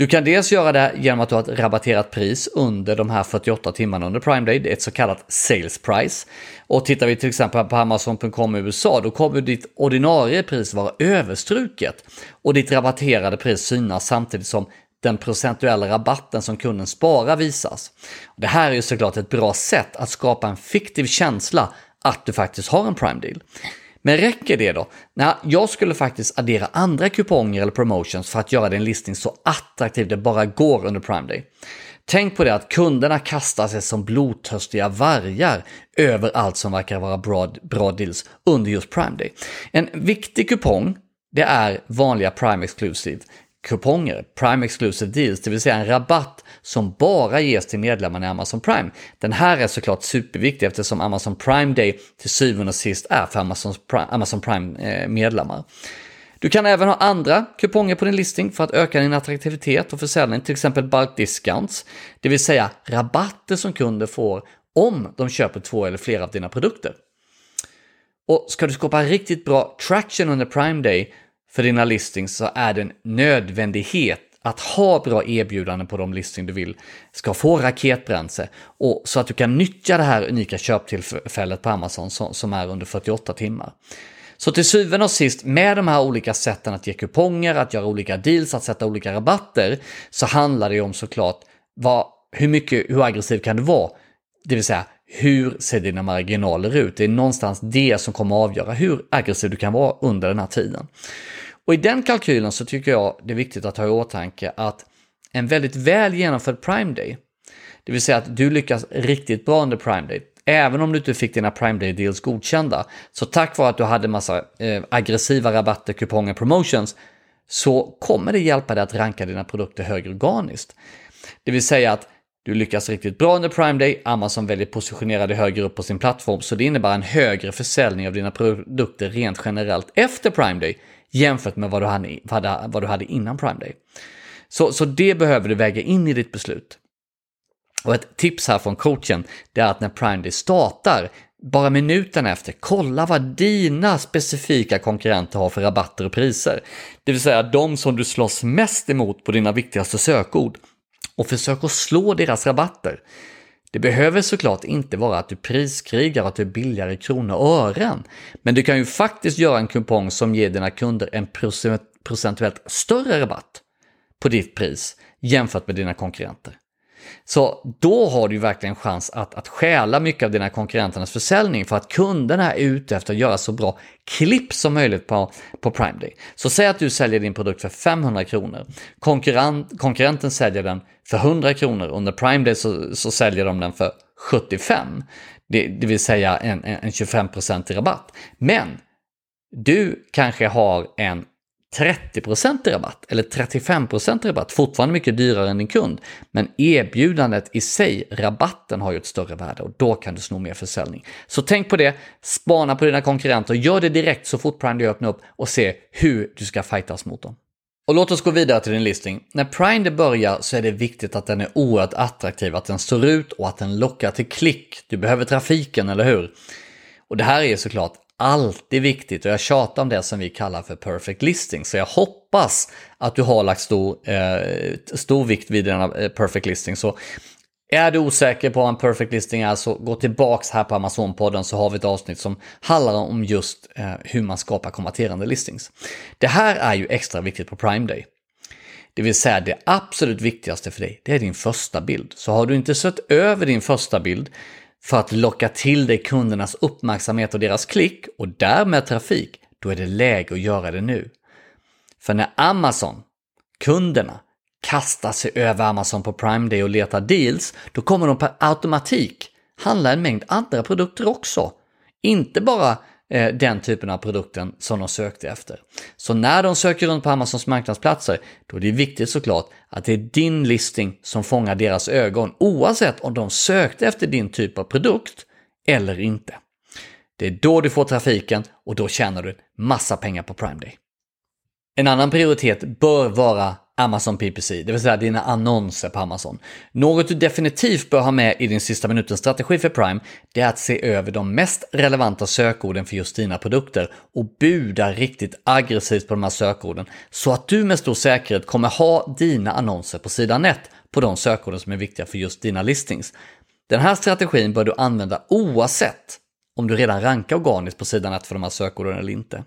Du 0.00 0.06
kan 0.06 0.24
dels 0.24 0.52
göra 0.52 0.72
det 0.72 0.92
genom 0.96 1.20
att 1.20 1.28
du 1.28 1.34
har 1.34 1.42
ett 1.42 1.58
rabatterat 1.58 2.10
pris 2.10 2.48
under 2.54 2.96
de 2.96 3.10
här 3.10 3.22
48 3.22 3.72
timmarna 3.72 4.06
under 4.06 4.20
Prime 4.20 4.46
Day, 4.46 4.58
det 4.58 4.68
är 4.68 4.72
ett 4.72 4.82
så 4.82 4.90
kallat 4.90 5.24
sales 5.28 5.78
price. 5.78 6.26
Och 6.66 6.84
tittar 6.84 7.06
vi 7.06 7.16
till 7.16 7.28
exempel 7.28 7.64
på 7.64 7.76
Amazon.com 7.76 8.56
i 8.56 8.58
USA, 8.58 9.00
då 9.00 9.10
kommer 9.10 9.40
ditt 9.40 9.72
ordinarie 9.76 10.42
pris 10.42 10.74
vara 10.74 10.92
överstruket 10.98 12.04
och 12.42 12.54
ditt 12.54 12.72
rabatterade 12.72 13.36
pris 13.36 13.60
synas 13.60 14.06
samtidigt 14.06 14.46
som 14.46 14.66
den 15.02 15.16
procentuella 15.16 15.88
rabatten 15.88 16.42
som 16.42 16.56
kunden 16.56 16.86
sparar 16.86 17.36
visas. 17.36 17.90
Det 18.36 18.46
här 18.46 18.70
är 18.70 18.74
ju 18.74 18.82
såklart 18.82 19.16
ett 19.16 19.28
bra 19.28 19.52
sätt 19.52 19.96
att 19.96 20.08
skapa 20.08 20.48
en 20.48 20.56
fiktiv 20.56 21.04
känsla 21.04 21.72
att 22.04 22.26
du 22.26 22.32
faktiskt 22.32 22.68
har 22.68 22.86
en 22.86 22.94
Prime 22.94 23.20
Deal. 23.20 23.42
Men 24.02 24.16
räcker 24.16 24.56
det 24.56 24.72
då? 24.72 24.88
Nej, 25.14 25.34
jag 25.44 25.68
skulle 25.68 25.94
faktiskt 25.94 26.38
addera 26.38 26.68
andra 26.72 27.08
kuponger 27.08 27.62
eller 27.62 27.72
promotions 27.72 28.30
för 28.30 28.40
att 28.40 28.52
göra 28.52 28.68
din 28.68 28.84
listning 28.84 29.16
så 29.16 29.36
attraktiv 29.44 30.08
det 30.08 30.16
bara 30.16 30.46
går 30.46 30.86
under 30.86 31.00
Prime 31.00 31.28
Day. 31.28 31.46
Tänk 32.04 32.36
på 32.36 32.44
det 32.44 32.54
att 32.54 32.68
kunderna 32.68 33.18
kastar 33.18 33.68
sig 33.68 33.82
som 33.82 34.04
blodtörstiga 34.04 34.88
vargar 34.88 35.64
över 35.96 36.30
allt 36.34 36.56
som 36.56 36.72
verkar 36.72 37.00
vara 37.00 37.18
bra, 37.18 37.54
bra 37.62 37.92
deals 37.92 38.24
under 38.46 38.70
just 38.70 38.90
Prime 38.90 39.16
Day. 39.16 39.32
En 39.72 39.88
viktig 39.92 40.48
kupong 40.48 40.96
det 41.32 41.42
är 41.42 41.80
vanliga 41.86 42.30
Prime 42.30 42.64
Exclusive 42.64 43.20
kuponger, 43.62 44.24
Prime 44.38 44.66
Exclusive 44.66 45.10
Deals, 45.10 45.40
det 45.40 45.50
vill 45.50 45.60
säga 45.60 45.74
en 45.74 45.86
rabatt 45.86 46.44
som 46.62 46.94
bara 46.98 47.40
ges 47.40 47.66
till 47.66 47.78
medlemmarna 47.78 48.26
i 48.26 48.28
Amazon 48.28 48.60
Prime. 48.60 48.90
Den 49.18 49.32
här 49.32 49.58
är 49.58 49.66
såklart 49.66 50.02
superviktig 50.02 50.66
eftersom 50.66 51.00
Amazon 51.00 51.36
Prime 51.36 51.74
Day 51.74 52.00
till 52.20 52.30
syvende 52.30 52.68
och 52.68 52.74
sist 52.74 53.06
är 53.10 53.26
för 53.26 53.40
Amazon 53.40 53.74
Prime, 53.90 54.06
Amazon 54.10 54.40
Prime 54.40 55.08
medlemmar. 55.08 55.64
Du 56.38 56.48
kan 56.48 56.66
även 56.66 56.88
ha 56.88 56.94
andra 56.94 57.46
kuponger 57.58 57.94
på 57.94 58.04
din 58.04 58.16
listing 58.16 58.52
för 58.52 58.64
att 58.64 58.70
öka 58.70 59.00
din 59.00 59.12
attraktivitet 59.12 59.92
och 59.92 60.00
försäljning, 60.00 60.40
till 60.40 60.52
exempel 60.52 60.84
bulk 60.84 61.16
discounts, 61.16 61.86
det 62.20 62.28
vill 62.28 62.44
säga 62.44 62.70
rabatter 62.84 63.56
som 63.56 63.72
kunder 63.72 64.06
får 64.06 64.42
om 64.74 65.14
de 65.16 65.28
köper 65.28 65.60
två 65.60 65.86
eller 65.86 65.98
flera 65.98 66.24
av 66.24 66.30
dina 66.30 66.48
produkter. 66.48 66.94
Och 68.28 68.46
ska 68.48 68.66
du 68.66 68.72
skapa 68.72 69.02
riktigt 69.02 69.44
bra 69.44 69.76
traction 69.88 70.28
under 70.28 70.46
Prime 70.46 70.82
Day 70.82 71.14
för 71.50 71.62
dina 71.62 71.84
listings 71.84 72.36
så 72.36 72.50
är 72.54 72.74
det 72.74 72.80
en 72.80 72.92
nödvändighet 73.04 74.20
att 74.42 74.60
ha 74.60 75.02
bra 75.02 75.24
erbjudanden 75.24 75.86
på 75.86 75.96
de 75.96 76.14
listing 76.14 76.46
du 76.46 76.52
vill 76.52 76.76
ska 77.12 77.34
få 77.34 77.58
raketbränsle 77.58 78.48
och 78.78 79.02
så 79.04 79.20
att 79.20 79.26
du 79.26 79.34
kan 79.34 79.58
nyttja 79.58 79.96
det 79.96 80.02
här 80.02 80.28
unika 80.28 80.58
köptillfället 80.58 81.62
på 81.62 81.68
Amazon 81.70 82.10
som, 82.10 82.52
är 82.52 82.68
under 82.68 82.86
48 82.86 83.32
timmar. 83.32 83.72
Så 84.36 84.52
till 84.52 84.64
syvende 84.64 85.04
och 85.04 85.10
sist 85.10 85.44
med 85.44 85.76
de 85.76 85.88
här 85.88 86.00
olika 86.00 86.34
sätten 86.34 86.74
att 86.74 86.86
ge 86.86 86.92
kuponger, 86.92 87.54
att 87.54 87.74
göra 87.74 87.86
olika 87.86 88.16
deals, 88.16 88.54
att 88.54 88.64
sätta 88.64 88.86
olika 88.86 89.12
rabatter 89.12 89.78
så 90.10 90.26
handlar 90.26 90.70
det 90.70 90.80
om 90.80 90.94
såklart 90.94 91.40
vad, 91.74 92.06
hur 92.32 92.48
mycket, 92.48 92.90
hur 92.90 93.04
aggressiv 93.04 93.38
kan 93.38 93.56
du 93.56 93.62
vara? 93.62 93.90
Det 94.44 94.54
vill 94.54 94.64
säga 94.64 94.84
hur 95.12 95.56
ser 95.58 95.80
dina 95.80 96.02
marginaler 96.02 96.76
ut? 96.76 96.96
Det 96.96 97.04
är 97.04 97.08
någonstans 97.08 97.60
det 97.60 98.00
som 98.00 98.12
kommer 98.12 98.36
att 98.36 98.50
avgöra 98.50 98.72
hur 98.72 99.02
aggressiv 99.10 99.50
du 99.50 99.56
kan 99.56 99.72
vara 99.72 99.96
under 100.00 100.28
den 100.28 100.38
här 100.38 100.46
tiden. 100.46 100.86
Och 101.66 101.74
i 101.74 101.76
den 101.76 102.02
kalkylen 102.02 102.52
så 102.52 102.64
tycker 102.64 102.90
jag 102.90 103.16
det 103.24 103.32
är 103.32 103.36
viktigt 103.36 103.64
att 103.64 103.76
ha 103.76 103.86
i 103.86 103.88
åtanke 103.88 104.52
att 104.56 104.86
en 105.32 105.46
väldigt 105.46 105.76
väl 105.76 106.14
genomförd 106.14 106.60
Prime 106.60 106.92
Day, 106.92 107.16
det 107.84 107.92
vill 107.92 108.00
säga 108.00 108.18
att 108.18 108.36
du 108.36 108.50
lyckas 108.50 108.86
riktigt 108.90 109.44
bra 109.44 109.62
under 109.62 109.76
Prime 109.76 110.06
Day, 110.08 110.22
även 110.44 110.80
om 110.80 110.92
du 110.92 110.98
inte 110.98 111.14
fick 111.14 111.34
dina 111.34 111.50
Prime 111.50 111.78
Day 111.78 111.92
deals 111.92 112.20
godkända, 112.20 112.86
så 113.12 113.26
tack 113.26 113.58
vare 113.58 113.68
att 113.68 113.76
du 113.76 113.84
hade 113.84 114.08
massa 114.08 114.44
eh, 114.58 114.82
aggressiva 114.88 115.52
rabatter, 115.52 115.92
kuponger, 115.92 116.34
promotions, 116.34 116.96
så 117.48 117.96
kommer 118.00 118.32
det 118.32 118.38
hjälpa 118.38 118.74
dig 118.74 118.82
att 118.82 118.94
ranka 118.94 119.26
dina 119.26 119.44
produkter 119.44 119.84
högre 119.84 120.10
organiskt. 120.10 120.76
Det 121.44 121.50
vill 121.50 121.66
säga 121.66 121.92
att 121.92 122.08
du 122.42 122.54
lyckas 122.54 122.88
riktigt 122.88 123.18
bra 123.18 123.36
under 123.36 123.48
Prime 123.48 123.78
Day, 123.78 124.02
Amazon 124.04 124.46
väljer 124.46 124.66
positionera 124.66 125.26
dig 125.26 125.36
högre 125.36 125.62
upp 125.62 125.74
på 125.74 125.82
sin 125.82 125.98
plattform, 125.98 126.40
så 126.40 126.54
det 126.54 126.64
innebär 126.64 126.94
en 126.94 127.02
högre 127.02 127.52
försäljning 127.52 128.06
av 128.06 128.12
dina 128.12 128.30
produkter 128.30 129.10
rent 129.10 129.40
generellt 129.44 129.90
efter 129.94 130.30
Prime 130.30 130.60
Day 130.60 130.78
jämfört 131.10 131.56
med 131.56 131.70
vad 131.70 131.82
du 131.82 131.86
hade, 131.86 132.18
vad 132.68 132.82
du 132.82 132.86
hade 132.86 133.04
innan 133.04 133.36
Prime 133.36 133.60
Day. 133.60 133.72
Så, 134.48 134.72
så 134.72 134.84
det 134.84 135.14
behöver 135.14 135.48
du 135.48 135.54
väga 135.54 135.82
in 135.82 136.08
i 136.08 136.12
ditt 136.12 136.32
beslut. 136.32 136.78
Och 137.84 137.94
ett 137.94 138.16
tips 138.16 138.48
här 138.48 138.58
från 138.58 138.76
coachen, 138.76 139.24
det 139.52 139.60
är 139.60 139.66
att 139.66 139.80
när 139.80 139.88
Prime 139.88 140.22
Day 140.22 140.30
startar, 140.30 141.08
bara 141.42 141.70
minuten 141.70 142.26
efter, 142.26 142.54
kolla 142.60 143.06
vad 143.06 143.22
dina 143.22 143.98
specifika 143.98 144.78
konkurrenter 144.78 145.38
har 145.38 145.48
för 145.48 145.60
rabatter 145.60 146.04
och 146.04 146.12
priser. 146.12 146.60
Det 147.04 147.12
vill 147.12 147.20
säga 147.20 147.42
de 147.42 147.76
som 147.76 147.96
du 147.96 148.04
slåss 148.04 148.42
mest 148.42 148.90
emot 148.90 149.24
på 149.24 149.32
dina 149.32 149.52
viktigaste 149.52 149.98
sökord 149.98 150.58
och 151.20 151.26
försök 151.26 151.64
att 151.64 151.70
slå 151.70 152.14
deras 152.14 152.46
rabatter. 152.46 153.00
Det 153.70 153.78
behöver 153.78 154.22
såklart 154.22 154.64
inte 154.64 154.96
vara 154.96 155.18
att 155.18 155.28
du 155.28 155.36
priskrigar 155.36 156.22
och 156.22 156.28
att 156.28 156.34
du 156.34 156.42
är 156.42 156.46
billigare 156.46 156.92
i 156.92 156.96
kronor 156.96 157.34
och 157.34 157.48
ören, 157.48 158.02
men 158.42 158.54
du 158.54 158.62
kan 158.62 158.78
ju 158.78 158.84
faktiskt 158.84 159.38
göra 159.38 159.58
en 159.58 159.66
kupong 159.66 160.10
som 160.10 160.34
ger 160.34 160.50
dina 160.50 160.70
kunder 160.70 161.08
en 161.12 161.26
procentuellt 162.04 162.62
större 162.66 163.20
rabatt 163.20 163.62
på 164.20 164.28
ditt 164.28 164.54
pris 164.54 164.96
jämfört 165.20 165.66
med 165.66 165.76
dina 165.76 165.94
konkurrenter. 165.94 166.56
Så 167.24 167.72
då 167.80 168.08
har 168.08 168.28
du 168.28 168.38
verkligen 168.38 168.74
chans 168.74 169.10
att, 169.10 169.34
att 169.34 169.48
stjäla 169.48 170.00
mycket 170.00 170.22
av 170.22 170.30
dina 170.30 170.50
konkurrenternas 170.50 171.10
försäljning 171.10 171.64
för 171.64 171.76
att 171.76 171.88
kunderna 171.88 172.54
är 172.54 172.58
ute 172.58 172.96
efter 172.96 173.12
att 173.12 173.18
göra 173.18 173.38
så 173.38 173.52
bra 173.52 173.78
klipp 174.18 174.52
som 174.52 174.74
möjligt 174.74 175.06
på, 175.06 175.32
på 175.60 175.70
Prime 175.70 175.98
Day. 176.00 176.14
Så 176.34 176.50
säg 176.50 176.66
att 176.66 176.78
du 176.78 176.90
säljer 176.90 177.20
din 177.20 177.34
produkt 177.34 177.60
för 177.60 177.68
500 177.68 178.24
kronor. 178.24 178.66
Konkurrent, 178.98 179.78
konkurrenten 179.78 180.30
säljer 180.30 180.62
den 180.62 180.80
för 181.08 181.16
100 181.16 181.54
kronor. 181.54 181.88
Under 181.88 182.12
Prime 182.12 182.44
Day 182.44 182.54
så, 182.54 182.96
så 182.96 183.10
säljer 183.10 183.44
de 183.44 183.60
den 183.60 183.72
för 183.72 183.92
75. 184.30 185.04
Det, 185.48 185.68
det 185.68 185.86
vill 185.86 186.00
säga 186.00 186.36
en, 186.36 186.64
en 186.64 186.90
25% 186.90 187.74
rabatt. 187.74 188.12
Men 188.38 188.68
du 189.56 190.04
kanske 190.12 190.46
har 190.46 190.86
en 190.96 191.24
30% 191.76 192.70
rabatt 192.70 193.04
eller 193.08 193.22
35% 193.22 194.26
rabatt, 194.26 194.52
fortfarande 194.52 194.92
mycket 194.92 195.16
dyrare 195.16 195.50
än 195.50 195.58
din 195.58 195.66
kund. 195.66 196.00
Men 196.30 196.48
erbjudandet 196.58 197.50
i 197.52 197.60
sig, 197.60 198.04
rabatten, 198.10 198.80
har 198.80 198.92
ju 198.92 198.98
ett 198.98 199.06
större 199.06 199.34
värde 199.34 199.62
och 199.62 199.70
då 199.76 199.94
kan 199.94 200.14
du 200.14 200.20
sno 200.20 200.38
mer 200.38 200.54
försäljning. 200.54 201.04
Så 201.26 201.42
tänk 201.42 201.68
på 201.68 201.76
det, 201.76 201.94
spana 202.22 202.76
på 202.76 202.84
dina 202.84 203.00
konkurrenter, 203.00 203.54
gör 203.54 203.80
det 203.80 203.88
direkt 203.88 204.26
så 204.26 204.38
fort 204.38 204.60
Prime 204.60 204.84
öppnar 204.84 205.08
upp 205.08 205.20
och 205.36 205.48
se 205.48 205.74
hur 205.92 206.32
du 206.36 206.44
ska 206.44 206.62
fightas 206.62 207.04
mot 207.04 207.22
dem. 207.22 207.36
Och 207.86 207.94
låt 207.94 208.10
oss 208.10 208.20
gå 208.20 208.30
vidare 208.30 208.60
till 208.60 208.72
din 208.72 208.84
listing. 208.84 209.24
När 209.34 209.44
Prime 209.44 209.90
börjar 209.90 210.38
så 210.40 210.56
är 210.56 210.62
det 210.62 210.70
viktigt 210.70 211.16
att 211.16 211.26
den 211.26 211.40
är 211.40 211.48
oerhört 211.54 211.94
attraktiv, 211.94 212.56
att 212.56 212.64
den 212.64 212.78
står 212.78 213.04
ut 213.04 213.32
och 213.32 213.48
att 213.48 213.56
den 213.56 213.78
lockar 213.78 214.10
till 214.10 214.28
klick. 214.28 214.76
Du 214.88 214.96
behöver 214.96 215.24
trafiken, 215.24 215.88
eller 215.88 216.04
hur? 216.04 216.30
Och 217.08 217.16
det 217.16 217.24
här 217.24 217.42
är 217.42 217.56
såklart 217.56 217.92
alltid 218.20 218.82
viktigt 218.82 219.24
och 219.24 219.30
jag 219.30 219.40
tjatar 219.40 219.82
om 219.82 219.88
det 219.88 220.02
som 220.02 220.18
vi 220.18 220.30
kallar 220.30 220.62
för 220.62 220.76
perfect 220.76 221.22
listing. 221.22 221.64
Så 221.64 221.76
jag 221.76 221.86
hoppas 221.86 222.72
att 222.98 223.16
du 223.16 223.22
har 223.22 223.42
lagt 223.42 223.60
stor, 223.60 224.08
eh, 224.08 224.76
stor 224.94 225.24
vikt 225.24 225.50
vid 225.50 225.64
denna 225.64 225.94
eh, 225.94 226.08
perfect 226.08 226.46
listing. 226.46 226.76
Så 226.76 226.98
är 227.72 227.90
du 227.90 227.98
osäker 227.98 228.50
på 228.50 228.60
vad 228.60 228.68
en 228.68 228.76
perfect 228.76 229.12
listing 229.12 229.42
är 229.42 229.54
så 229.54 229.74
gå 229.74 229.94
tillbaks 229.94 230.50
här 230.50 230.64
på 230.64 230.74
Amazon-podden 230.74 231.42
så 231.42 231.56
har 231.56 231.70
vi 231.70 231.76
ett 231.76 231.84
avsnitt 231.84 232.18
som 232.18 232.36
handlar 232.60 232.94
om 232.94 233.24
just 233.24 233.68
eh, 233.76 233.92
hur 234.04 234.22
man 234.22 234.38
skapar 234.38 234.70
konverterande 234.70 235.26
listings. 235.26 235.70
Det 236.18 236.26
här 236.26 236.56
är 236.56 236.74
ju 236.74 236.86
extra 236.86 237.20
viktigt 237.20 237.48
på 237.48 237.56
Prime 237.56 237.86
Day. 237.86 238.06
Det 238.94 239.02
vill 239.02 239.14
säga 239.14 239.40
det 239.40 239.58
absolut 239.66 240.20
viktigaste 240.20 240.70
för 240.70 240.80
dig, 240.80 241.00
det 241.04 241.14
är 241.14 241.18
din 241.18 241.34
första 241.34 241.80
bild. 241.80 242.12
Så 242.16 242.32
har 242.32 242.46
du 242.46 242.54
inte 242.54 242.74
sett 242.74 243.10
över 243.12 243.46
din 243.46 243.60
första 243.60 244.00
bild 244.00 244.30
för 244.82 245.00
att 245.00 245.12
locka 245.12 245.48
till 245.48 245.86
dig 245.86 245.98
kundernas 245.98 246.56
uppmärksamhet 246.60 247.34
och 247.34 247.40
deras 247.40 247.66
klick 247.66 248.06
och 248.18 248.28
därmed 248.28 248.86
trafik, 248.86 249.40
då 249.58 249.70
är 249.70 249.76
det 249.76 249.86
läge 249.86 250.34
att 250.34 250.40
göra 250.40 250.70
det 250.70 250.80
nu. 250.80 251.10
För 252.00 252.14
när 252.14 252.32
Amazon, 252.36 253.02
kunderna, 253.64 254.20
kastar 254.62 255.12
sig 255.12 255.30
över 255.34 255.64
Amazon 255.64 256.02
på 256.02 256.12
Prime 256.12 256.48
Day 256.48 256.62
och 256.62 256.70
letar 256.70 257.00
deals, 257.00 257.54
då 257.72 257.82
kommer 257.82 258.06
de 258.06 258.18
per 258.18 258.32
automatik 258.38 259.30
handla 259.60 259.92
en 259.92 260.02
mängd 260.02 260.24
andra 260.28 260.62
produkter 260.62 261.08
också. 261.08 261.52
Inte 262.02 262.40
bara 262.40 262.78
Eh, 263.10 263.34
den 263.34 263.60
typen 263.60 263.90
av 263.90 263.98
produkten 263.98 264.54
som 264.58 264.78
de 264.78 264.88
sökte 264.88 265.28
efter. 265.28 265.60
Så 265.96 266.14
när 266.14 266.42
de 266.42 266.56
söker 266.56 266.86
runt 266.86 267.04
på 267.04 267.10
Amazons 267.10 267.46
marknadsplatser, 267.46 268.18
då 268.46 268.56
är 268.56 268.60
det 268.60 268.70
viktigt 268.70 269.10
såklart 269.10 269.46
att 269.68 269.84
det 269.84 269.92
är 269.92 269.96
din 269.96 270.44
listing 270.44 270.98
som 271.02 271.24
fångar 271.24 271.54
deras 271.54 271.88
ögon, 271.88 272.34
oavsett 272.38 273.00
om 273.00 273.14
de 273.14 273.30
sökte 273.30 273.86
efter 273.86 274.06
din 274.06 274.28
typ 274.28 274.58
av 274.58 274.64
produkt 274.64 275.26
eller 275.66 276.00
inte. 276.00 276.34
Det 277.18 277.26
är 277.26 277.38
då 277.42 277.60
du 277.60 277.70
får 277.70 277.84
trafiken 277.84 278.44
och 278.66 278.74
då 278.74 278.88
tjänar 278.88 279.22
du 279.22 279.38
massa 279.58 279.96
pengar 279.96 280.22
på 280.22 280.34
Prime 280.34 280.60
Day. 280.60 280.76
En 281.76 281.86
annan 281.86 282.10
prioritet 282.10 282.78
bör 282.80 283.08
vara 283.08 283.56
Amazon 283.80 284.16
PPC, 284.16 284.62
det 284.62 284.72
vill 284.72 284.80
säga 284.80 284.96
dina 284.96 285.20
annonser 285.20 285.88
på 285.88 285.98
Amazon. 285.98 286.38
Något 286.72 287.08
du 287.08 287.14
definitivt 287.14 287.90
bör 287.90 288.00
ha 288.00 288.10
med 288.10 288.36
i 288.38 288.46
din 288.46 288.60
sista 288.60 288.88
minuten-strategi 288.88 289.58
för 289.58 289.68
Prime, 289.68 290.00
det 290.34 290.40
är 290.40 290.48
att 290.48 290.58
se 290.58 290.84
över 290.84 291.12
de 291.12 291.34
mest 291.34 291.64
relevanta 291.72 292.26
sökorden 292.26 292.84
för 292.84 292.96
just 292.96 293.16
dina 293.16 293.38
produkter 293.38 293.92
och 294.14 294.26
buda 294.40 294.92
riktigt 294.92 295.40
aggressivt 295.44 296.08
på 296.08 296.14
de 296.14 296.22
här 296.22 296.30
sökorden 296.30 296.86
så 297.10 297.32
att 297.32 297.48
du 297.48 297.64
med 297.64 297.78
stor 297.78 297.94
säkerhet 297.94 298.46
kommer 298.46 298.68
ha 298.68 299.14
dina 299.18 299.52
annonser 299.52 299.98
på 299.98 300.08
sidan 300.08 300.44
1 300.44 300.58
på 300.92 301.00
de 301.00 301.16
sökorden 301.16 301.60
som 301.60 301.72
är 301.72 301.76
viktiga 301.76 302.06
för 302.06 302.18
just 302.18 302.42
dina 302.42 302.62
listings. 302.62 303.12
Den 303.68 303.80
här 303.80 303.94
strategin 303.94 304.52
bör 304.52 304.64
du 304.64 304.74
använda 304.76 305.22
oavsett 305.28 306.18
om 306.56 306.66
du 306.66 306.76
redan 306.76 307.00
rankar 307.00 307.36
organiskt 307.36 307.78
på 307.78 307.84
sidan 307.84 308.12
1 308.12 308.26
för 308.26 308.34
de 308.34 308.42
här 308.42 308.50
sökorden 308.50 308.98
eller 308.98 309.12
inte. 309.12 309.44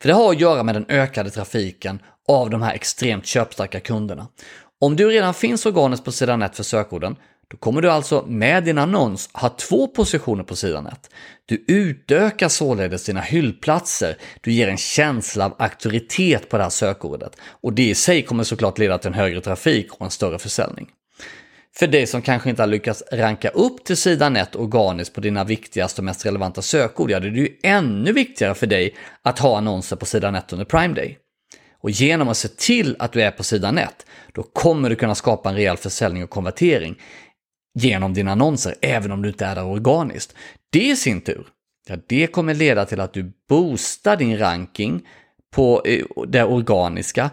För 0.00 0.08
det 0.08 0.14
har 0.14 0.30
att 0.30 0.40
göra 0.40 0.62
med 0.62 0.74
den 0.74 0.86
ökade 0.88 1.30
trafiken 1.30 2.02
av 2.30 2.50
de 2.50 2.62
här 2.62 2.74
extremt 2.74 3.26
köpstarka 3.26 3.80
kunderna. 3.80 4.28
Om 4.80 4.96
du 4.96 5.10
redan 5.10 5.34
finns 5.34 5.66
organiskt 5.66 6.04
på 6.04 6.12
sidan 6.12 6.42
1 6.42 6.56
för 6.56 6.62
sökorden, 6.62 7.16
då 7.48 7.56
kommer 7.56 7.82
du 7.82 7.90
alltså 7.90 8.24
med 8.26 8.64
din 8.64 8.78
annons 8.78 9.30
ha 9.32 9.48
två 9.48 9.86
positioner 9.86 10.44
på 10.44 10.56
sidan 10.56 10.86
1. 10.86 11.10
Du 11.46 11.64
utökar 11.68 12.48
således 12.48 13.04
dina 13.04 13.20
hyllplatser, 13.20 14.16
du 14.40 14.52
ger 14.52 14.68
en 14.68 14.76
känsla 14.76 15.44
av 15.44 15.54
auktoritet 15.58 16.48
på 16.48 16.56
det 16.56 16.62
här 16.62 16.70
sökordet 16.70 17.36
och 17.60 17.72
det 17.72 17.88
i 17.88 17.94
sig 17.94 18.22
kommer 18.22 18.44
såklart 18.44 18.78
leda 18.78 18.98
till 18.98 19.08
en 19.08 19.14
högre 19.14 19.40
trafik 19.40 19.92
och 19.92 20.04
en 20.04 20.10
större 20.10 20.38
försäljning. 20.38 20.88
För 21.76 21.86
dig 21.86 22.06
som 22.06 22.22
kanske 22.22 22.50
inte 22.50 22.62
har 22.62 22.66
lyckats 22.66 23.02
ranka 23.12 23.48
upp 23.48 23.84
till 23.84 23.96
sidan 23.96 24.36
1 24.36 24.56
organiskt 24.56 25.14
på 25.14 25.20
dina 25.20 25.44
viktigaste 25.44 26.00
och 26.00 26.04
mest 26.04 26.26
relevanta 26.26 26.62
sökord, 26.62 27.10
ja 27.10 27.20
det 27.20 27.28
är 27.28 27.32
ju 27.32 27.56
ännu 27.62 28.12
viktigare 28.12 28.54
för 28.54 28.66
dig 28.66 28.96
att 29.22 29.38
ha 29.38 29.58
annonser 29.58 29.96
på 29.96 30.06
sidan 30.06 30.34
1 30.34 30.52
under 30.52 30.64
Prime 30.64 30.94
Day. 30.94 31.18
Och 31.80 31.90
genom 31.90 32.28
att 32.28 32.36
se 32.36 32.48
till 32.48 32.96
att 32.98 33.12
du 33.12 33.22
är 33.22 33.30
på 33.30 33.42
sidan 33.42 33.78
1, 33.78 34.06
då 34.32 34.42
kommer 34.42 34.90
du 34.90 34.96
kunna 34.96 35.14
skapa 35.14 35.48
en 35.48 35.54
rejäl 35.54 35.76
försäljning 35.76 36.24
och 36.24 36.30
konvertering 36.30 36.98
genom 37.74 38.14
dina 38.14 38.32
annonser, 38.32 38.74
även 38.82 39.12
om 39.12 39.22
du 39.22 39.28
inte 39.28 39.46
är 39.46 39.54
där 39.54 39.64
organiskt. 39.64 40.34
Det 40.70 40.88
i 40.90 40.96
sin 40.96 41.20
tur, 41.20 41.46
ja, 41.88 41.96
det 42.06 42.26
kommer 42.26 42.54
leda 42.54 42.84
till 42.84 43.00
att 43.00 43.12
du 43.12 43.32
boostar 43.48 44.16
din 44.16 44.38
ranking 44.38 45.06
på 45.54 45.82
eh, 45.84 46.04
det 46.28 46.44
organiska 46.44 47.30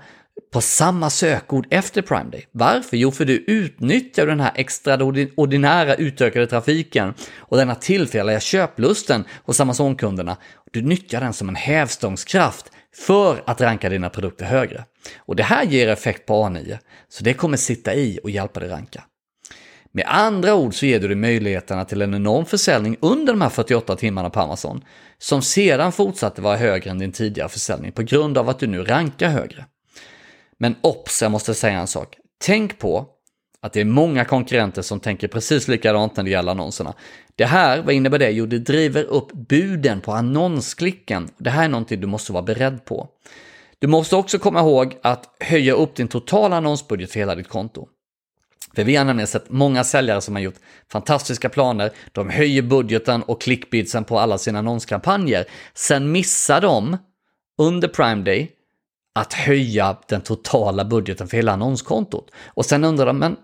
på 0.54 0.62
samma 0.62 1.10
sökord 1.10 1.68
efter 1.70 2.02
Prime 2.02 2.30
Day. 2.32 2.48
Varför? 2.52 2.98
Jo, 2.98 3.12
för 3.12 3.26
du 3.26 3.34
utnyttjar 3.34 4.28
den 4.28 4.40
här 4.40 4.52
extraordinära 4.56 5.96
utökade 5.96 6.48
trafiken 6.48 7.14
och 7.38 7.58
denna 7.58 7.76
tillfälliga 7.76 8.40
köplusten 8.40 9.24
hos 9.44 9.60
Amazon-kunderna. 9.60 10.38
Du 10.72 10.82
nyttjar 10.82 11.22
den 11.22 11.34
som 11.34 11.50
en 11.50 11.56
hävstångskraft 11.56 12.72
för 12.98 13.44
att 13.46 13.62
ranka 13.62 13.90
dina 13.90 14.10
produkter 14.10 14.46
högre. 14.46 14.84
Och 15.18 15.36
det 15.36 15.44
här 15.44 15.64
ger 15.64 15.88
effekt 15.88 16.26
på 16.26 16.34
A9, 16.34 16.78
så 17.10 17.24
det 17.24 17.34
kommer 17.34 17.58
sitta 17.58 17.96
i 17.96 18.20
och 18.24 18.30
hjälpa 18.30 18.60
dig 18.60 18.70
ranka. 18.70 19.04
Med 19.92 20.06
andra 20.08 20.56
ord 20.56 20.76
så 20.76 20.86
ger 20.86 21.00
du 21.00 21.08
dig 21.08 21.18
möjligheterna 21.18 21.86
till 21.86 22.02
en 22.02 22.14
enorm 22.14 22.46
försäljning 22.46 22.98
under 23.02 23.34
de 23.34 23.42
här 23.42 23.50
48 23.50 23.96
timmarna 23.96 24.30
på 24.30 24.40
Amazon, 24.40 24.84
som 25.18 25.42
sedan 25.42 25.92
fortsatte 25.92 26.42
vara 26.42 26.58
högre 26.58 26.90
än 26.90 27.00
din 27.00 27.12
tidigare 27.12 27.50
försäljning 27.50 27.92
på 27.92 28.04
grund 28.04 28.38
av 28.38 28.50
att 28.50 28.60
du 28.60 28.68
nu 28.68 28.84
rankar 28.84 29.30
högre. 29.30 29.66
Men 30.60 30.76
ops, 30.82 31.22
jag 31.22 31.32
måste 31.32 31.54
säga 31.54 31.80
en 31.80 31.88
sak. 31.88 32.16
Tänk 32.42 32.80
på 32.80 33.08
att 33.62 33.74
det 33.74 33.82
är 33.82 33.86
många 33.86 34.26
konkurrenter 34.26 34.82
som 34.82 35.00
tänker 35.00 35.28
precis 35.28 35.68
likadant 35.68 36.16
när 36.16 36.24
det 36.24 36.30
gäller 36.30 36.52
annonserna. 36.52 36.94
Det 37.36 37.46
här, 37.46 37.82
vad 37.82 37.94
innebär 37.94 38.20
det? 38.20 38.30
Jo, 38.32 38.46
det 38.46 38.60
driver 38.60 39.04
upp 39.04 39.32
buden 39.32 40.02
på 40.02 40.12
annonsklicken. 40.12 41.30
Det 41.38 41.50
här 41.50 41.64
är 41.64 41.70
någonting 41.70 42.02
du 42.02 42.08
måste 42.08 42.34
vara 42.34 42.44
beredd 42.44 42.86
på. 42.86 43.10
Du 43.80 43.88
måste 43.88 44.16
också 44.16 44.40
komma 44.40 44.60
ihåg 44.60 44.98
att 45.02 45.36
höja 45.40 45.74
upp 45.74 45.96
din 45.96 46.08
totala 46.08 46.58
annonsbudget 46.58 47.12
för 47.12 47.20
hela 47.20 47.36
ditt 47.36 47.50
konto. 47.50 47.88
För 48.76 48.84
vi 48.84 48.96
har 48.96 49.06
nämligen 49.06 49.28
sett 49.28 49.50
många 49.50 49.84
säljare 49.84 50.22
som 50.22 50.36
har 50.36 50.42
gjort 50.42 50.60
fantastiska 50.92 51.50
planer, 51.50 51.92
de 52.12 52.30
höjer 52.30 52.62
budgeten 52.62 53.24
och 53.24 53.42
klickbidsen 53.42 54.04
på 54.04 54.20
alla 54.20 54.38
sina 54.38 54.60
annonskampanjer. 54.60 55.46
Sen 55.74 56.12
missar 56.12 56.62
de 56.62 56.98
under 57.58 57.88
Prime 57.88 58.24
Day 58.24 58.52
att 59.16 59.34
höja 59.34 59.98
den 60.08 60.22
totala 60.22 60.86
budgeten 60.86 61.28
för 61.28 61.38
hela 61.38 61.52
annonskontot. 61.52 62.32
Och 62.46 62.66
sen 62.66 62.84
undrar 62.84 63.06
de, 63.06 63.18
men 63.18 63.36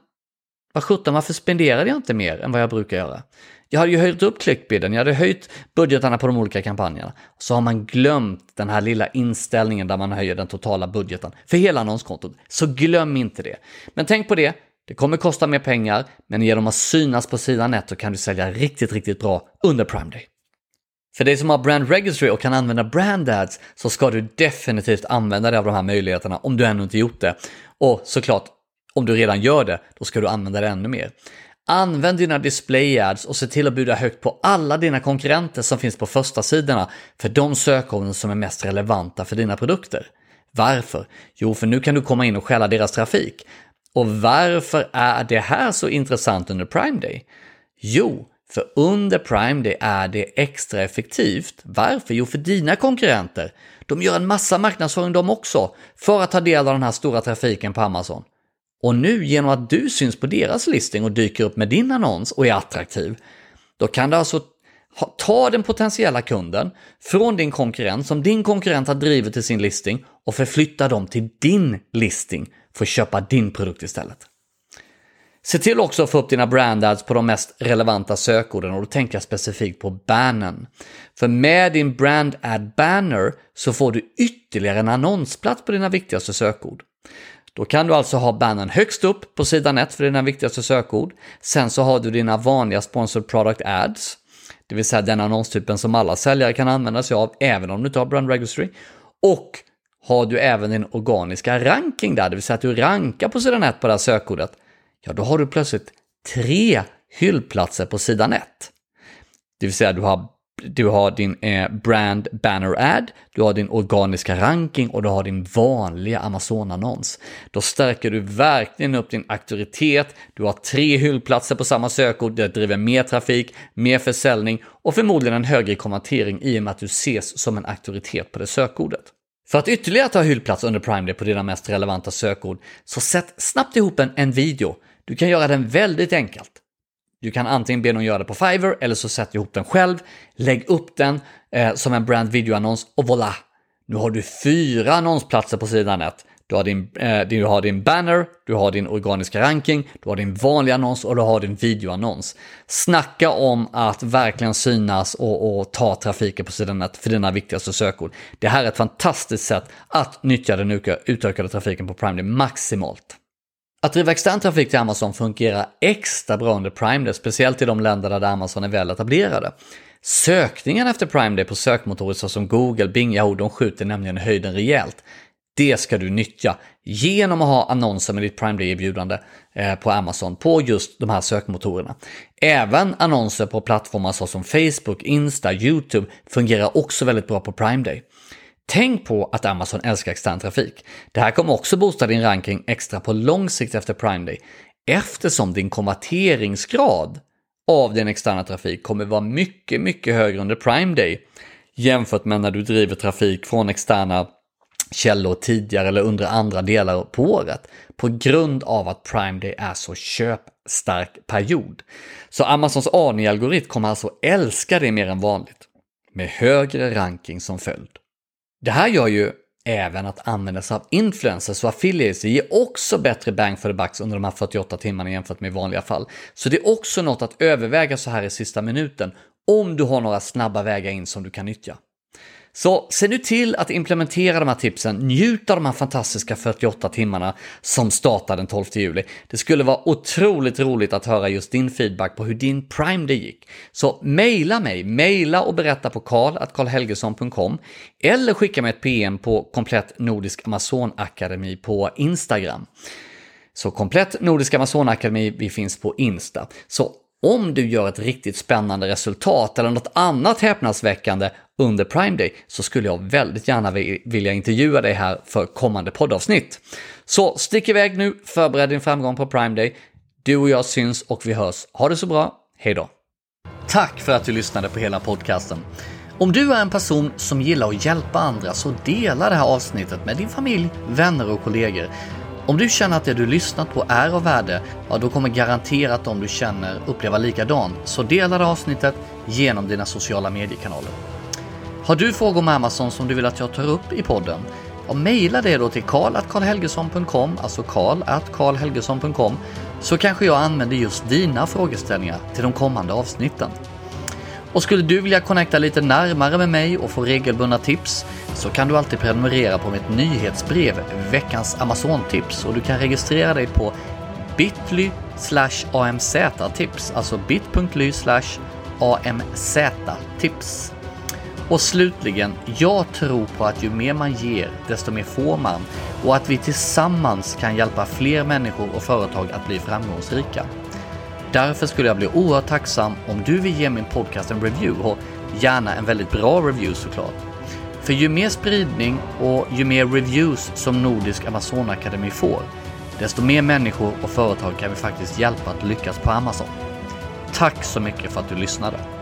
vad 0.74 0.84
sjutton, 0.84 1.14
varför 1.14 1.34
spenderade 1.34 1.90
jag 1.90 1.98
inte 1.98 2.14
mer 2.14 2.42
än 2.42 2.52
vad 2.52 2.62
jag 2.62 2.70
brukar 2.70 2.98
göra? 2.98 3.24
Jag 3.70 3.80
hade 3.80 3.92
ju 3.92 3.98
höjt 3.98 4.24
upp 4.24 4.40
klickbidden, 4.40 4.94
jag 4.94 5.00
hade 5.00 5.14
höjt 5.14 5.50
budgetarna 5.76 6.18
på 6.18 6.28
de 6.28 6.38
olika 6.38 6.62
kampanjerna. 6.62 7.14
Så 7.38 7.54
har 7.54 7.62
man 7.62 7.86
glömt 7.86 8.52
den 8.56 8.70
här 8.70 8.82
lilla 8.82 9.08
inställningen 9.08 9.88
där 9.88 9.98
man 9.98 10.12
höjer 10.12 10.36
den 10.36 10.48
totala 10.48 10.88
budgeten 10.88 11.32
för 11.46 11.58
hela 11.58 11.82
annonskontot. 11.82 12.36
Så 12.48 12.68
glöm 12.68 13.18
inte 13.18 13.44
det. 13.44 13.56
Men 13.94 14.06
tänk 14.06 14.28
på 14.28 14.36
det, 14.36 14.56
det 14.88 14.94
kommer 14.94 15.18
kosta 15.18 15.48
mer 15.48 15.60
pengar, 15.60 16.06
men 16.30 16.42
genom 16.42 16.68
att 16.68 16.76
synas 16.76 17.28
på 17.28 17.38
sidan 17.38 17.74
1 17.74 17.90
så 17.90 17.96
kan 17.96 18.12
du 18.12 18.18
sälja 18.18 18.52
riktigt, 18.52 18.94
riktigt 18.94 19.20
bra 19.20 19.48
under 19.64 19.86
Prime 19.86 20.10
Day. 20.12 20.28
För 21.18 21.24
dig 21.26 21.38
som 21.38 21.50
har 21.50 21.58
Brand 21.58 21.90
Registry 21.90 22.30
och 22.30 22.40
kan 22.40 22.54
använda 22.54 22.84
Brand 22.84 23.30
Ads 23.30 23.60
så 23.76 23.90
ska 23.90 24.12
du 24.12 24.22
definitivt 24.22 25.06
använda 25.06 25.52
dig 25.52 25.58
av 25.58 25.66
de 25.66 25.74
här 25.74 25.84
möjligheterna 25.84 26.38
om 26.38 26.58
du 26.58 26.66
ännu 26.66 26.84
inte 26.84 26.98
gjort 26.98 27.22
det. 27.22 27.36
Och 27.80 28.02
såklart, 28.04 28.50
om 28.96 29.06
du 29.06 29.16
redan 29.16 29.42
gör 29.42 29.64
det, 29.64 29.82
då 30.00 30.06
ska 30.06 30.22
du 30.22 30.28
använda 30.28 30.62
det 30.62 30.68
ännu 30.68 30.90
mer. 30.90 31.12
Använd 31.68 32.18
dina 32.18 32.40
display 32.40 33.00
ads 33.00 33.26
och 33.26 33.36
se 33.36 33.48
till 33.48 33.68
att 33.68 33.74
bjuda 33.74 33.96
högt 33.96 34.22
på 34.22 34.40
alla 34.44 34.78
dina 34.78 35.00
konkurrenter 35.00 35.62
som 35.62 35.78
finns 35.78 35.98
på 35.98 36.06
första 36.06 36.44
sidorna 36.44 36.90
för 37.22 37.30
de 37.30 37.56
sökorden 37.56 38.14
som 38.14 38.32
är 38.32 38.36
mest 38.36 38.66
relevanta 38.66 39.26
för 39.26 39.36
dina 39.36 39.58
produkter. 39.58 40.08
Varför? 40.52 41.08
Jo, 41.36 41.54
för 41.54 41.68
nu 41.68 41.80
kan 41.80 41.96
du 41.96 42.02
komma 42.02 42.26
in 42.26 42.36
och 42.36 42.44
stjäla 42.44 42.68
deras 42.68 42.92
trafik. 42.92 43.46
Och 43.96 44.08
varför 44.08 44.90
är 44.94 45.24
det 45.24 45.40
här 45.40 45.72
så 45.72 45.90
intressant 45.90 46.50
under 46.50 46.66
Prime 46.66 47.00
Day? 47.00 47.26
Jo, 47.82 48.28
för 48.52 48.64
under 48.76 49.20
Prime 49.20 49.64
Day 49.64 49.78
är 49.80 50.08
det 50.08 50.42
extra 50.42 50.82
effektivt. 50.82 51.62
Varför? 51.64 52.14
Jo, 52.14 52.26
för 52.26 52.38
dina 52.38 52.76
konkurrenter. 52.76 53.52
De 53.86 54.02
gör 54.02 54.16
en 54.16 54.28
massa 54.28 54.58
marknadsföring 54.58 55.14
de 55.14 55.30
också 55.30 55.76
för 55.96 56.22
att 56.22 56.32
ta 56.32 56.42
del 56.42 56.68
av 56.68 56.74
den 56.74 56.84
här 56.84 56.92
stora 56.92 57.22
trafiken 57.22 57.74
på 57.74 57.82
Amazon. 57.82 58.24
Och 58.84 58.96
nu 58.96 59.26
genom 59.26 59.52
att 59.52 59.70
du 59.70 59.90
syns 59.90 60.20
på 60.20 60.28
deras 60.28 60.68
listing 60.68 61.04
och 61.04 61.12
dyker 61.12 61.44
upp 61.44 61.56
med 61.56 61.70
din 61.70 61.92
annons 61.92 62.32
och 62.32 62.48
är 62.48 62.54
attraktiv, 62.54 63.16
då 63.80 63.88
kan 63.88 64.10
du 64.10 64.18
alltså 64.18 64.42
ta 65.18 65.50
den 65.50 65.64
potentiella 65.64 66.22
kunden 66.22 66.72
från 67.04 67.36
din 67.36 67.52
konkurrent 67.52 68.08
som 68.08 68.24
din 68.24 68.44
konkurrent 68.44 68.88
har 68.88 68.96
drivit 68.96 69.34
till 69.34 69.44
sin 69.44 69.62
listing 69.62 70.06
och 70.26 70.36
förflytta 70.36 70.88
dem 70.88 71.08
till 71.08 71.30
din 71.42 71.80
listing 71.94 72.50
för 72.76 72.86
att 72.86 72.90
köpa 72.90 73.22
din 73.22 73.52
produkt 73.52 73.84
istället. 73.84 74.18
Se 75.46 75.60
till 75.60 75.80
också 75.80 76.04
att 76.04 76.10
få 76.10 76.20
upp 76.20 76.30
dina 76.30 76.48
brand 76.48 76.84
ads 76.84 77.04
på 77.04 77.14
de 77.14 77.26
mest 77.26 77.56
relevanta 77.60 78.16
sökorden 78.16 78.72
och 78.72 78.82
då 78.82 78.86
tänker 78.86 79.16
jag 79.16 79.24
specifikt 79.24 79.82
på 79.82 79.90
bannern. 79.90 80.68
För 81.20 81.28
med 81.28 81.74
din 81.74 81.96
brand 81.96 82.36
ad 82.42 82.72
banner 82.78 83.34
så 83.54 83.74
får 83.74 83.92
du 83.92 84.02
ytterligare 84.18 84.80
en 84.80 84.90
annonsplats 84.90 85.66
på 85.66 85.72
dina 85.72 85.90
viktigaste 85.90 86.34
sökord. 86.34 86.84
Då 87.56 87.66
kan 87.66 87.88
du 87.88 87.94
alltså 87.94 88.18
ha 88.18 88.34
bannern 88.34 88.70
högst 88.70 89.04
upp 89.04 89.36
på 89.36 89.46
sidan 89.46 89.78
1 89.78 89.94
för 89.94 90.04
dina 90.04 90.22
viktigaste 90.22 90.64
sökord. 90.64 91.14
Sen 91.42 91.70
så 91.70 91.84
har 91.84 92.00
du 92.00 92.12
dina 92.12 92.38
vanliga 92.38 92.82
sponsored 92.82 93.28
product 93.28 93.62
ads, 93.66 94.18
det 94.68 94.76
vill 94.76 94.86
säga 94.86 95.02
den 95.02 95.20
annonstypen 95.20 95.78
som 95.78 95.96
alla 95.96 96.16
säljare 96.16 96.54
kan 96.54 96.68
använda 96.68 97.04
sig 97.04 97.16
av 97.16 97.34
även 97.40 97.72
om 97.72 97.82
du 97.84 97.88
inte 97.88 98.00
har 98.00 98.06
brand 98.06 98.30
registry. 98.30 98.70
Och 99.22 99.60
har 100.06 100.26
du 100.26 100.40
även 100.40 100.70
din 100.70 100.86
organiska 100.92 101.66
ranking 101.66 102.16
där, 102.16 102.30
det 102.30 102.36
vill 102.36 102.44
säga 102.44 102.56
att 102.56 102.62
du 102.62 102.76
rankar 102.76 103.30
på 103.30 103.42
sidan 103.42 103.64
1 103.64 103.80
på 103.80 103.88
det 103.88 103.94
här 103.94 103.98
sökordet, 103.98 104.52
ja 105.02 105.14
då 105.14 105.24
har 105.24 105.38
du 105.38 105.48
plötsligt 105.48 105.92
tre 106.34 106.82
hyllplatser 107.20 107.86
på 107.86 107.98
sidan 107.98 108.34
1. 108.34 108.44
Det 109.60 109.66
vill 109.66 109.74
säga 109.74 109.94
du 109.94 110.02
har 110.02 110.30
du 110.62 110.86
har 110.86 111.12
din 111.12 111.38
eh, 111.42 111.72
brand 111.72 112.28
banner 112.32 112.76
ad, 112.80 113.12
du 113.36 113.42
har 113.42 113.54
din 113.54 113.70
organiska 113.70 114.42
ranking 114.42 114.90
och 114.90 115.04
du 115.04 115.10
har 115.10 115.24
din 115.24 115.44
vanliga 115.44 116.20
Amazon-annons. 116.20 117.20
Då 117.52 117.62
stärker 117.62 118.12
du 118.12 118.20
verkligen 118.20 118.96
upp 118.96 119.10
din 119.10 119.26
auktoritet, 119.28 120.16
du 120.34 120.44
har 120.44 120.54
tre 120.54 120.98
hyllplatser 120.98 121.56
på 121.56 121.64
samma 121.64 121.90
sökord, 121.90 122.36
det 122.36 122.48
driver 122.48 122.78
mer 122.78 123.04
trafik, 123.04 123.56
mer 123.74 124.00
försäljning 124.00 124.62
och 124.66 124.96
förmodligen 124.96 125.36
en 125.36 125.44
högre 125.44 125.76
konvertering 125.76 126.40
i 126.42 126.60
och 126.60 126.64
med 126.64 126.72
att 126.72 126.80
du 126.80 126.86
ses 126.86 127.40
som 127.40 127.58
en 127.58 127.66
auktoritet 127.66 128.32
på 128.32 128.40
det 128.40 128.48
sökordet. 128.48 129.04
För 129.48 129.60
att 129.60 129.68
ytterligare 129.68 130.10
ta 130.10 130.22
hyllplats 130.22 130.64
under 130.64 130.80
Prime 130.80 131.02
Day 131.02 131.14
på 131.14 131.24
dina 131.24 131.44
mest 131.44 131.70
relevanta 131.70 132.12
sökord, 132.12 132.58
så 132.86 133.02
sätt 133.02 133.34
snabbt 133.38 133.76
ihop 133.76 134.00
en, 134.00 134.12
en 134.16 134.32
video. 134.32 134.76
Du 135.06 135.16
kan 135.16 135.30
göra 135.30 135.48
den 135.48 135.68
väldigt 135.68 136.14
enkelt. 136.14 136.63
Du 137.24 137.32
kan 137.32 137.48
antingen 137.48 137.82
be 137.82 137.94
någon 137.94 138.04
göra 138.04 138.18
det 138.18 138.26
på 138.26 138.34
Fiverr 138.34 138.78
eller 138.82 138.96
så 138.96 139.10
sätter 139.10 139.36
ihop 139.36 139.54
den 139.54 139.64
själv. 139.64 139.98
Lägg 140.36 140.70
upp 140.70 140.98
den 140.98 141.20
eh, 141.52 141.74
som 141.74 141.94
en 141.94 142.06
brand 142.06 142.30
videoannons 142.30 142.88
och 142.96 143.04
voilà! 143.04 143.34
Nu 143.86 143.96
har 143.96 144.12
du 144.12 144.22
fyra 144.44 144.94
annonsplatser 144.94 145.58
på 145.58 145.68
sidan 145.68 146.02
1. 146.02 146.26
Du 146.48 146.56
har, 146.56 146.64
din, 146.64 146.90
eh, 146.96 147.22
du 147.22 147.46
har 147.46 147.62
din 147.62 147.84
banner, 147.84 148.26
du 148.46 148.54
har 148.54 148.72
din 148.72 148.88
organiska 148.88 149.42
ranking, 149.42 149.90
du 150.04 150.10
har 150.10 150.16
din 150.16 150.34
vanliga 150.34 150.76
annons 150.76 151.06
och 151.06 151.16
du 151.16 151.22
har 151.22 151.40
din 151.40 151.56
videoannons. 151.56 152.36
Snacka 152.68 153.30
om 153.30 153.68
att 153.74 154.04
verkligen 154.04 154.54
synas 154.54 155.14
och, 155.14 155.60
och 155.60 155.72
ta 155.72 155.96
trafiken 155.96 156.46
på 156.46 156.52
sidan 156.52 156.82
1 156.82 156.98
för 156.98 157.10
dina 157.10 157.32
viktigaste 157.32 157.74
sökord. 157.74 158.14
Det 158.40 158.48
här 158.48 158.64
är 158.64 158.68
ett 158.68 158.78
fantastiskt 158.78 159.46
sätt 159.46 159.64
att 159.88 160.24
nyttja 160.24 160.56
den 160.56 160.72
utökade 161.06 161.50
trafiken 161.50 161.88
på 161.88 161.94
Prime 161.94 162.24
maximalt. 162.24 163.18
Att 163.84 163.94
driva 163.94 164.12
extern 164.12 164.40
trafik 164.40 164.70
till 164.70 164.80
Amazon 164.80 165.14
fungerar 165.14 165.66
extra 165.82 166.38
bra 166.38 166.56
under 166.56 166.70
Prime 166.70 167.06
Day, 167.06 167.14
speciellt 167.14 167.62
i 167.62 167.66
de 167.66 167.80
länder 167.80 168.10
där 168.10 168.22
Amazon 168.22 168.64
är 168.64 168.68
väl 168.68 168.90
etablerade. 168.90 169.52
Sökningen 170.02 170.88
efter 170.88 171.06
Prime 171.06 171.36
Day 171.36 171.46
på 171.46 171.56
sökmotorer 171.56 172.14
såsom 172.14 172.48
Google, 172.48 172.88
Bing, 172.88 173.14
Yahoo, 173.14 173.36
de 173.36 173.50
skjuter 173.50 173.86
nämligen 173.86 174.18
höjden 174.18 174.54
rejält. 174.54 175.04
Det 175.56 175.80
ska 175.80 175.98
du 175.98 176.10
nyttja 176.10 176.58
genom 176.84 177.42
att 177.42 177.48
ha 177.48 177.72
annonser 177.72 178.14
med 178.14 178.24
ditt 178.24 178.38
Prime 178.38 178.58
Day-erbjudande 178.58 179.20
eh, 179.56 179.76
på 179.76 179.92
Amazon 179.92 180.36
på 180.36 180.62
just 180.62 181.00
de 181.00 181.10
här 181.10 181.22
sökmotorerna. 181.22 181.96
Även 182.42 182.96
annonser 183.00 183.46
på 183.46 183.62
plattformar 183.62 184.12
såsom 184.12 184.44
Facebook, 184.44 185.04
Insta, 185.04 185.54
YouTube 185.54 186.08
fungerar 186.30 186.78
också 186.78 187.06
väldigt 187.06 187.28
bra 187.28 187.40
på 187.40 187.52
Prime 187.52 187.84
Day. 187.84 188.04
Tänk 188.66 189.06
på 189.06 189.30
att 189.32 189.46
Amazon 189.46 189.82
älskar 189.84 190.12
extern 190.12 190.40
trafik. 190.40 190.86
Det 191.12 191.20
här 191.20 191.32
kommer 191.32 191.54
också 191.54 191.78
boosta 191.78 192.08
din 192.08 192.22
ranking 192.22 192.64
extra 192.68 193.00
på 193.00 193.14
lång 193.14 193.50
sikt 193.50 193.76
efter 193.76 193.94
Prime 193.94 194.26
Day 194.26 194.40
eftersom 194.86 195.54
din 195.54 195.70
konverteringsgrad 195.70 197.20
av 197.72 197.94
din 197.94 198.08
externa 198.08 198.44
trafik 198.44 198.84
kommer 198.84 199.06
vara 199.06 199.22
mycket, 199.22 199.82
mycket 199.82 200.16
högre 200.16 200.42
under 200.42 200.56
Prime 200.56 200.96
Day 200.96 201.22
jämfört 201.76 202.26
med 202.26 202.42
när 202.42 202.52
du 202.52 202.62
driver 202.62 202.96
trafik 202.96 203.46
från 203.46 203.70
externa 203.70 204.28
källor 204.92 205.36
tidigare 205.36 205.88
eller 205.88 206.02
under 206.02 206.26
andra 206.26 206.62
delar 206.62 207.04
på 207.04 207.24
året 207.24 207.68
på 207.96 208.08
grund 208.08 208.64
av 208.64 208.88
att 208.88 209.04
Prime 209.04 209.40
Day 209.40 209.56
är 209.58 209.74
så 209.74 209.96
köpstark 209.96 211.28
period. 211.28 211.84
Så 212.30 212.44
Amazons 212.44 212.88
ANI-algoritm 212.88 213.68
kommer 213.68 213.90
alltså 213.90 214.10
älska 214.22 214.80
det 214.80 214.92
mer 214.92 215.08
än 215.08 215.20
vanligt 215.20 215.68
med 216.14 216.28
högre 216.28 216.96
ranking 216.96 217.42
som 217.42 217.60
följd. 217.60 217.90
Det 218.64 218.72
här 218.72 218.88
gör 218.88 219.08
ju 219.08 219.32
även 219.66 220.06
att 220.06 220.28
använda 220.28 220.62
sig 220.62 220.76
av 220.76 220.88
influencers 220.92 221.64
och 221.64 221.70
affiliates 221.70 222.24
ger 222.24 222.48
också 222.50 222.98
bättre 222.98 223.32
bang 223.32 223.60
for 223.60 223.70
the 223.70 223.74
bucks 223.74 224.02
under 224.02 224.16
de 224.16 224.24
här 224.24 224.32
48 224.32 224.78
timmarna 224.78 225.12
jämfört 225.12 225.40
med 225.40 225.52
i 225.52 225.54
vanliga 225.54 225.82
fall. 225.82 226.06
Så 226.34 226.50
det 226.50 226.58
är 226.58 226.68
också 226.68 227.02
något 227.02 227.22
att 227.22 227.42
överväga 227.42 227.98
så 227.98 228.10
här 228.10 228.24
i 228.24 228.30
sista 228.30 228.62
minuten 228.62 229.12
om 229.52 229.78
du 229.78 229.84
har 229.84 230.02
några 230.02 230.20
snabba 230.20 230.64
vägar 230.64 230.92
in 230.92 231.06
som 231.06 231.24
du 231.24 231.30
kan 231.30 231.46
nyttja. 231.46 231.78
Så 232.56 232.88
se 232.90 233.08
nu 233.08 233.18
till 233.18 233.56
att 233.56 233.70
implementera 233.70 234.40
de 234.40 234.48
här 234.48 234.56
tipsen, 234.56 234.96
njut 234.96 235.50
av 235.50 235.58
de 235.58 235.66
här 235.66 235.74
fantastiska 235.74 236.36
48 236.36 236.90
timmarna 236.90 237.36
som 237.62 237.92
startar 237.92 238.38
den 238.38 238.48
12 238.48 238.66
juli. 238.74 239.04
Det 239.28 239.38
skulle 239.38 239.64
vara 239.64 239.90
otroligt 239.90 240.60
roligt 240.60 240.94
att 240.94 241.06
höra 241.06 241.30
just 241.30 241.52
din 241.52 241.70
feedback 241.70 242.16
på 242.16 242.26
hur 242.26 242.34
din 242.34 242.68
Prime 242.68 243.08
Day 243.08 243.18
gick. 243.18 243.48
Så 243.72 244.00
mejla 244.02 244.60
mig, 244.60 244.84
mejla 244.84 245.42
och 245.42 245.54
berätta 245.54 245.90
på 245.90 246.00
karl.karlhelgesson.com 246.00 247.58
eller 248.04 248.34
skicka 248.34 248.62
mig 248.62 248.70
ett 248.70 248.82
PM 248.82 249.18
på 249.18 249.44
Komplett 249.44 250.00
Nordisk 250.00 250.48
Amazon 250.48 250.92
Akademi 250.98 251.56
på 251.56 251.90
Instagram. 251.96 252.66
Så 253.54 253.72
Komplett 253.72 254.22
Nordisk 254.22 254.54
Amazon 254.54 254.90
Akademi, 254.90 255.30
vi 255.30 255.50
finns 255.50 255.80
på 255.80 255.96
Insta. 255.98 256.48
Så 256.68 256.92
om 257.24 257.54
du 257.54 257.68
gör 257.68 257.90
ett 257.90 258.00
riktigt 258.00 258.38
spännande 258.38 258.88
resultat 258.88 259.60
eller 259.60 259.70
något 259.70 259.92
annat 259.94 260.42
häpnadsväckande 260.42 261.30
under 261.58 261.84
Prime 261.84 262.18
Day 262.18 262.34
så 262.48 262.64
skulle 262.64 262.88
jag 262.88 263.04
väldigt 263.04 263.48
gärna 263.48 263.72
vilja 264.06 264.34
intervjua 264.34 264.82
dig 264.82 264.94
här 264.94 265.22
för 265.26 265.46
kommande 265.46 265.92
poddavsnitt. 265.92 266.60
Så 267.06 267.38
stick 267.38 267.70
iväg 267.70 267.98
nu, 267.98 268.18
förbered 268.26 268.70
din 268.70 268.82
framgång 268.82 269.16
på 269.16 269.26
Prime 269.26 269.56
Day. 269.56 269.76
Du 270.24 270.38
och 270.38 270.50
jag 270.50 270.66
syns 270.66 271.02
och 271.02 271.26
vi 271.26 271.34
hörs. 271.34 271.68
Ha 271.74 271.90
det 271.90 271.98
så 271.98 272.06
bra, 272.06 272.38
hej 272.58 272.74
då! 272.74 272.90
Tack 273.68 274.00
för 274.00 274.12
att 274.12 274.26
du 274.26 274.32
lyssnade 274.32 274.70
på 274.70 274.80
hela 274.80 275.00
podcasten. 275.00 275.58
Om 276.18 276.32
du 276.32 276.54
är 276.54 276.62
en 276.62 276.70
person 276.70 277.12
som 277.18 277.42
gillar 277.42 277.70
att 277.70 277.86
hjälpa 277.86 278.20
andra 278.20 278.54
så 278.54 278.74
dela 278.86 279.30
det 279.30 279.36
här 279.36 279.46
avsnittet 279.46 280.06
med 280.06 280.18
din 280.18 280.30
familj, 280.30 280.70
vänner 280.90 281.32
och 281.32 281.44
kollegor. 281.44 281.90
Om 282.46 282.58
du 282.58 282.70
känner 282.70 282.98
att 282.98 283.04
det 283.04 283.14
du 283.14 283.26
lyssnat 283.26 283.74
på 283.74 283.86
är 283.90 284.10
av 284.10 284.24
värde, 284.24 284.62
ja 284.90 284.98
då 284.98 285.10
kommer 285.10 285.30
garanterat 285.30 286.04
de 286.04 286.20
du 286.20 286.28
känner 286.28 286.80
uppleva 286.86 287.18
likadant. 287.18 287.76
Så 287.84 288.04
dela 288.04 288.38
det 288.38 288.46
avsnittet 288.46 288.96
genom 289.26 289.68
dina 289.68 289.86
sociala 289.86 290.30
mediekanaler. 290.30 290.92
Har 291.86 291.96
du 291.96 292.14
frågor 292.14 292.40
om 292.40 292.48
Amazon 292.48 292.92
som 292.92 293.08
du 293.08 293.14
vill 293.14 293.26
att 293.26 293.40
jag 293.40 293.54
tar 293.54 293.64
upp 293.64 293.94
i 293.94 294.04
podden? 294.04 294.40
Ja, 294.88 294.94
mejla 294.94 295.42
det 295.42 295.58
då 295.58 295.70
till 295.70 295.84
karl.karlhelgesson.com, 295.84 297.38
alltså 297.44 297.64
karl.karlhelgesson.com, 297.64 299.38
så 299.80 299.98
kanske 299.98 300.26
jag 300.26 300.38
använder 300.38 300.78
just 300.78 301.10
dina 301.10 301.48
frågeställningar 301.48 302.18
till 302.34 302.44
de 302.44 302.54
kommande 302.54 302.94
avsnitten. 302.94 303.50
Och 304.54 304.64
skulle 304.64 304.84
du 304.84 305.02
vilja 305.02 305.20
connecta 305.20 305.58
lite 305.58 305.82
närmare 305.82 306.38
med 306.38 306.50
mig 306.50 306.78
och 306.78 306.92
få 306.92 307.06
regelbundna 307.06 307.58
tips 307.58 308.06
så 308.34 308.50
kan 308.50 308.68
du 308.68 308.78
alltid 308.78 309.00
prenumerera 309.00 309.58
på 309.58 309.70
mitt 309.70 309.90
nyhetsbrev 309.90 310.76
Veckans 311.12 311.62
Amazon-tips 311.62 312.46
och 312.46 312.54
du 312.54 312.62
kan 312.62 312.80
registrera 312.80 313.34
dig 313.34 313.48
på 313.48 313.74
bit.ly 314.38 314.92
amz-tips, 315.74 316.92
alltså 316.96 317.20
bit.ly 317.28 317.92
amz-tips. 318.80 320.74
Och 321.50 321.62
slutligen, 321.62 322.34
jag 322.58 322.86
tror 322.94 323.26
på 323.38 323.46
att 323.46 323.64
ju 323.64 323.70
mer 323.70 323.94
man 323.94 324.14
ger, 324.14 324.50
desto 324.68 324.92
mer 324.92 325.04
får 325.04 325.38
man 325.38 325.62
och 326.06 326.16
att 326.16 326.30
vi 326.30 326.38
tillsammans 326.38 327.38
kan 327.40 327.56
hjälpa 327.56 327.86
fler 327.86 328.24
människor 328.24 328.70
och 328.76 328.84
företag 328.84 329.32
att 329.32 329.48
bli 329.48 329.60
framgångsrika. 329.60 330.46
Därför 331.32 331.66
skulle 331.66 331.88
jag 331.88 331.98
bli 331.98 332.08
oerhört 332.08 332.48
tacksam 332.48 332.94
om 333.08 333.24
du 333.26 333.40
vill 333.40 333.60
ge 333.60 333.70
min 333.70 333.86
podcast 333.86 334.32
en 334.32 334.42
review 334.42 334.90
och 334.90 334.98
gärna 335.40 335.76
en 335.76 335.86
väldigt 335.86 336.12
bra 336.12 336.40
review 336.40 336.76
såklart. 336.76 337.33
För 337.84 337.94
ju 337.94 338.10
mer 338.10 338.30
spridning 338.30 339.00
och 339.20 339.48
ju 339.52 339.66
mer 339.66 339.86
reviews 339.86 340.52
som 340.56 340.84
Nordisk 340.84 341.26
Amazonakademi 341.26 342.10
får, 342.10 342.42
desto 343.00 343.22
mer 343.22 343.42
människor 343.42 343.94
och 344.02 344.10
företag 344.10 344.58
kan 344.60 344.70
vi 344.70 344.76
faktiskt 344.76 345.20
hjälpa 345.20 345.52
att 345.52 345.64
lyckas 345.64 346.00
på 346.00 346.12
Amazon. 346.12 346.48
Tack 347.34 347.64
så 347.64 347.80
mycket 347.80 348.12
för 348.12 348.20
att 348.20 348.30
du 348.30 348.36
lyssnade! 348.36 348.93